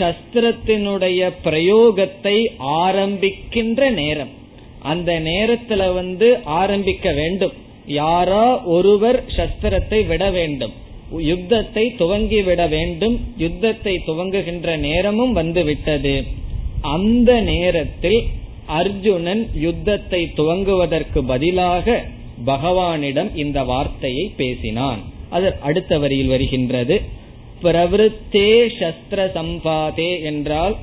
சஸ்திரத்தினுடைய 0.00 1.30
பிரயோகத்தை 1.44 2.36
ஆரம்பிக்கின்ற 2.58 3.90
நேரம். 3.90 4.32
அந்த 4.82 5.20
நேரத்துல 5.20 5.94
வந்து 5.94 6.38
ஆரம்பிக்க 6.44 7.12
வேண்டும். 7.12 7.52
யாரா 7.86 8.62
ஒருவர் 8.62 9.24
சஸ்திரத்தை 9.36 10.06
விட 10.06 10.30
வேண்டும். 10.30 10.72
யுத்தத்தை 11.10 11.94
துவங்கி 11.96 12.42
விட 12.42 12.66
வேண்டும். 12.66 13.20
யுத்தத்தை 13.36 13.94
துவங்குகின்ற 14.06 14.76
நேரமும் 14.76 15.32
வந்துவிட்டது. 15.32 16.24
அந்த 16.80 17.40
நேரத்தில் 17.40 18.20
அர்ஜுனன் 18.66 19.48
யுத்தத்தை 19.54 20.32
துவங்குவதற்கு 20.36 21.20
பதிலாக 21.26 22.04
பகவானிடம் 22.46 23.36
இந்த 23.36 23.62
வார்த்தையை 23.62 24.32
பேசினான். 24.36 25.00
அது 25.30 25.48
அடுத்த 25.60 25.98
வரியில் 25.98 26.26
வருகின்றது. 26.26 26.96
பிரவருத்தே 27.62 28.50
சஸ்திர 28.78 29.20
சம்பாதே 29.36 30.22
என்றால் 30.22 30.76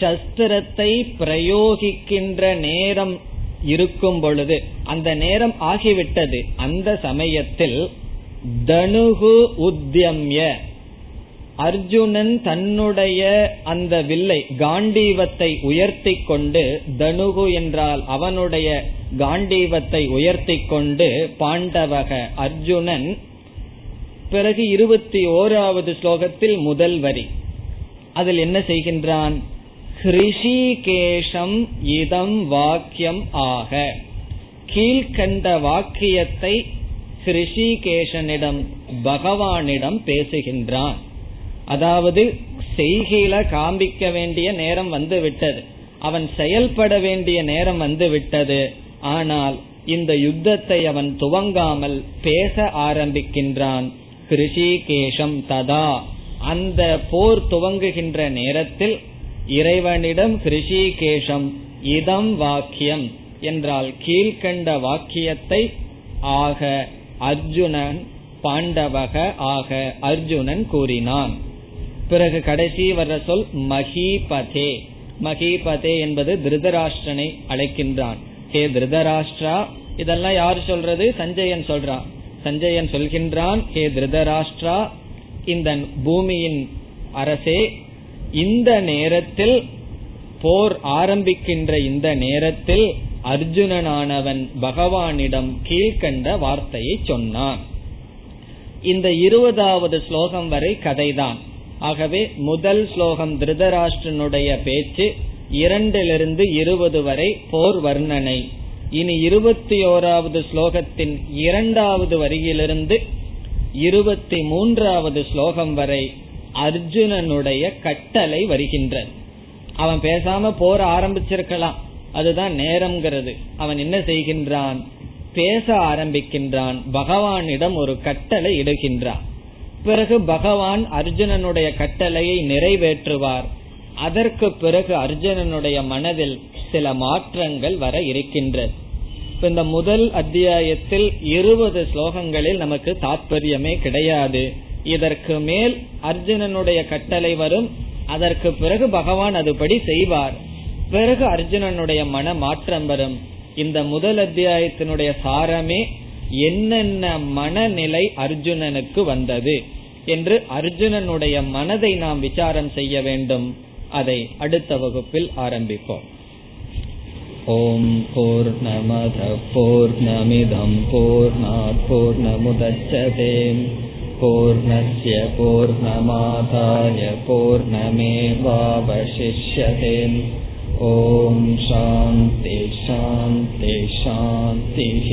சஸ்திரத்தை 0.00 0.90
பிரயோகிக்கின்ற 1.18 2.58
நேரம் 2.58 3.20
இருக்கும் 3.62 4.20
பொழுது 4.20 4.62
அந்த 4.84 5.14
நேரம் 5.14 5.54
ஆகிவிட்டது. 5.60 6.40
அந்த 6.56 6.98
சமயத்தில் 7.02 7.90
தனுகு 8.66 9.36
உத்தியம்ய 9.68 10.40
அர்ஜுனன் 11.56 12.42
தன்னுடைய 12.42 13.20
அந்த 13.62 14.02
வில்லை 14.02 14.46
காண்டீவத்தை 14.58 15.60
உயர்த்தி 15.60 16.14
கொண்டு 16.14 16.82
தனுகு 16.98 17.52
என்றால் 17.52 18.02
அவனுடைய 18.06 18.68
காண்டீவத்தை 19.18 20.08
உயர்த்தி 20.08 20.56
கொண்டு 20.66 21.30
பாண்டவக 21.38 22.18
அர்ஜுனன் 22.34 23.18
பிறகு 24.30 24.68
இருபத்தி 24.68 25.26
ஓராவது 25.26 25.96
ஸ்லோகத்தில் 26.02 26.58
முதல் 26.58 26.98
வரி. 26.98 27.26
அதில் 28.12 28.38
என்ன 28.38 28.58
செய்கின்றான்? 28.58 29.34
ஹிருஷிகேஷம் 30.02 31.68
இதம் 31.82 32.48
வாக்கியம் 32.48 33.24
ஆக. 33.30 33.96
கீழ்கண்ட 34.74 35.60
வாக்கியத்தை 35.60 36.66
ஹிருஷிகேஷனிடம் 37.24 38.64
பகவானிடம் 39.04 39.98
பேசுகின்றான். 40.06 40.94
அதாவது 41.64 42.34
செய்கையில 42.76 43.48
காண்பிக்க 43.50 44.10
வேண்டிய 44.10 44.52
நேரம் 44.52 44.88
வந்து 44.88 45.20
விட்டது 45.20 45.62
அவன் 45.98 46.30
செயல்பட 46.36 46.98
வேண்டிய 46.98 47.42
நேரம் 47.42 47.78
வந்து 47.78 48.08
விட்டது 48.08 48.72
ஆனால் 49.00 49.58
இந்த 49.86 50.16
யுத்தத்தை 50.16 50.86
அவன் 50.86 51.16
துவங்காமல் 51.18 52.02
பேச 52.22 52.62
ஆரம்பிக்கின்றான். 52.62 53.92
கிருஷிகேஷம் 54.30 55.36
ததா. 55.48 56.00
அந்த 56.38 57.00
போர் 57.10 57.46
துவங்குகின்ற 57.50 58.28
நேரத்தில் 58.28 58.98
இறைவனிடம் 59.46 60.40
கிருஷிகேஷம் 60.44 61.52
இதம் 61.82 62.36
வாக்கியம் 62.36 63.10
என்றால் 63.40 63.92
கீழ்கண்ட 64.06 64.80
வாக்கியத்தை 64.80 65.72
ஆக 66.20 66.88
அர்ஜுனன் 67.18 68.06
பாண்டவக 68.42 69.34
ஆக 69.36 69.94
அர்ஜுனன் 70.00 70.66
கூறினான். 70.66 71.34
பிறகு 72.08 72.40
கடைசி 72.40 72.92
வர்ற 72.92 73.24
சொல் 73.24 73.46
மகிபதே. 73.54 74.78
மகிபதே 75.22 75.98
என்பது 75.98 76.38
திருதராஷ்டிரனை 76.44 77.34
அழைக்கின்றான். 77.48 78.16
ஹே 78.52 78.66
திருதராஷ்டிரா 78.66 79.66
இதெல்லாம் 79.96 80.32
யார் 80.32 80.64
சொல்றது? 80.66 81.14
சஞ்சயன் 81.18 81.64
சொல்றான். 81.68 82.06
சஞ்சயன் 82.46 82.92
சொல்கின்றான் 82.92 83.60
ஹே 83.74 83.84
திருதராஷ்டிரா 83.96 84.78
இந்த 85.54 85.70
பூமியின் 86.04 86.60
அரசே 87.22 87.60
இந்த 88.44 88.70
நேரத்தில் 88.92 89.56
போர் 90.42 90.74
ஆரம்பிக்கின்ற 91.00 91.72
இந்த 91.84 92.08
நேரத்தில் 92.14 92.86
அர்ஜுனனானவன் 93.32 94.42
பகவானிடம் 94.62 95.48
கீழ்கண்ட 95.68 96.38
வார்த்தையை 96.38 96.94
சொன்னான். 97.04 97.62
இந்த 98.82 99.08
இருபதாவது 99.26 99.98
ஸ்லோகம் 100.08 100.48
வரை 100.48 100.72
கதைதான். 100.84 101.38
ஆகவே 101.78 102.20
முதல் 102.50 102.82
ஸ்லோகம் 102.92 103.34
திருதராஷ்டிரனுடைய 103.40 104.50
பேச்சு 104.64 105.06
இரண்டிலிருந்து 105.62 106.44
இருபது 106.60 107.02
வரை 107.02 107.28
போர் 107.50 107.78
வர்ணனை. 107.84 108.38
இனி 108.90 109.14
இருபத்தி 109.14 109.86
ஓராவது 109.86 110.44
ஸ்லோகத்தின் 110.52 111.20
இரண்டாவது 111.32 112.28
வரியிலிருந்து 112.28 112.96
இருபத்தி 113.72 114.42
மூன்றாவது 114.42 115.26
ஸ்லோகம் 115.32 115.74
வரை 115.74 116.12
அர்ஜுனனுடைய 116.54 117.72
கட்டளை 117.82 118.44
வருகின்றது. 118.44 119.08
அவன் 119.76 120.00
பேசாம 120.00 120.54
போற 120.58 120.84
ஆரம்பிச்சிருக்கலாம். 120.84 121.74
அதுதான் 122.12 122.52
நேரம்ங்கிறது. 122.52 123.36
அவன் 123.56 123.78
என்ன 123.78 123.98
செய்கின்றான்? 123.98 124.84
பேச 125.32 125.74
ஆரம்பிக்கின்றான். 125.74 126.82
பகவானிடம் 126.92 127.74
ஒரு 127.74 128.00
கட்டளை 128.00 128.60
இடுகின்றான். 128.60 129.20
பிறகு 129.84 130.20
பகவான் 130.20 130.92
அர்ஜுனனுடைய 130.92 131.76
கட்டளையை 131.76 132.38
நிறைவேற்றுவார். 132.38 133.44
அதற்கு 133.96 134.52
பிறகு 134.52 134.94
அர்ஜுனனுடைய 134.94 135.84
மனதில் 135.84 136.40
சில 136.72 136.94
மாற்றங்கள் 136.94 137.76
வர 137.76 138.02
இருக்கின்றது. 138.02 138.70
இந்த 139.42 139.64
முதல் 139.64 140.12
அத்தியாயத்தில் 140.12 141.12
இருபது 141.20 141.86
ஸ்லோகங்களில் 141.94 142.56
நமக்கு 142.56 142.98
தாற்பயமே 143.00 143.78
கிடையாது. 143.78 144.52
இதற்கு 144.84 145.40
மேல் 145.40 145.82
அர்ஜுனனுடைய 146.02 146.88
கட்டளை 146.88 147.34
வரும். 147.34 147.70
அதற்கு 148.06 148.52
பிறகு 148.52 148.88
பகவான் 148.88 149.34
அதுபடி 149.34 149.84
செய்வார். 149.84 150.32
பிறகு 150.90 151.24
அர்ஜுனனுடைய 151.24 152.08
மன 152.08 152.34
மாற்றம் 152.34 152.86
வரும். 152.86 153.18
இந்த 153.56 153.82
முதல் 153.82 154.16
அத்தியாயத்தினுடைய 154.16 155.12
சாரமே 155.24 155.84
என்னென்ன 156.30 157.18
மனநிலை 157.18 158.12
அர்ஜுனனுக்கு 158.16 159.04
வந்தது 159.04 159.62
என்று 160.04 160.46
அர்ஜுனனுடைய 160.60 161.46
மனதை 161.46 161.94
நாம் 161.94 162.20
விசாரம் 162.20 162.70
செய்ய 162.74 163.02
வேண்டும். 163.02 163.56
அதை 163.91 164.19
அடுத்த 164.37 164.77
வகுப்பில் 164.77 165.29
ஆரம்பிப்போம் 165.37 166.07
ஓம் 167.51 167.91
போர் 168.13 168.51
நமத 168.63 169.29
போர் 169.53 169.95
நமிதம் 170.01 170.77
போர் 170.91 171.39
போர் 171.87 172.19
நமுதச்சதேம் 172.25 173.63
पूर्णस्य 174.21 175.13
पूर्णमादाय 175.37 176.99
पूर्णमेवावशिष्यते 177.27 177.95
ॐ 180.83 181.39
शान्ति 181.61 182.57
शान्ति 182.77 183.73
शान्तिः 183.95 185.09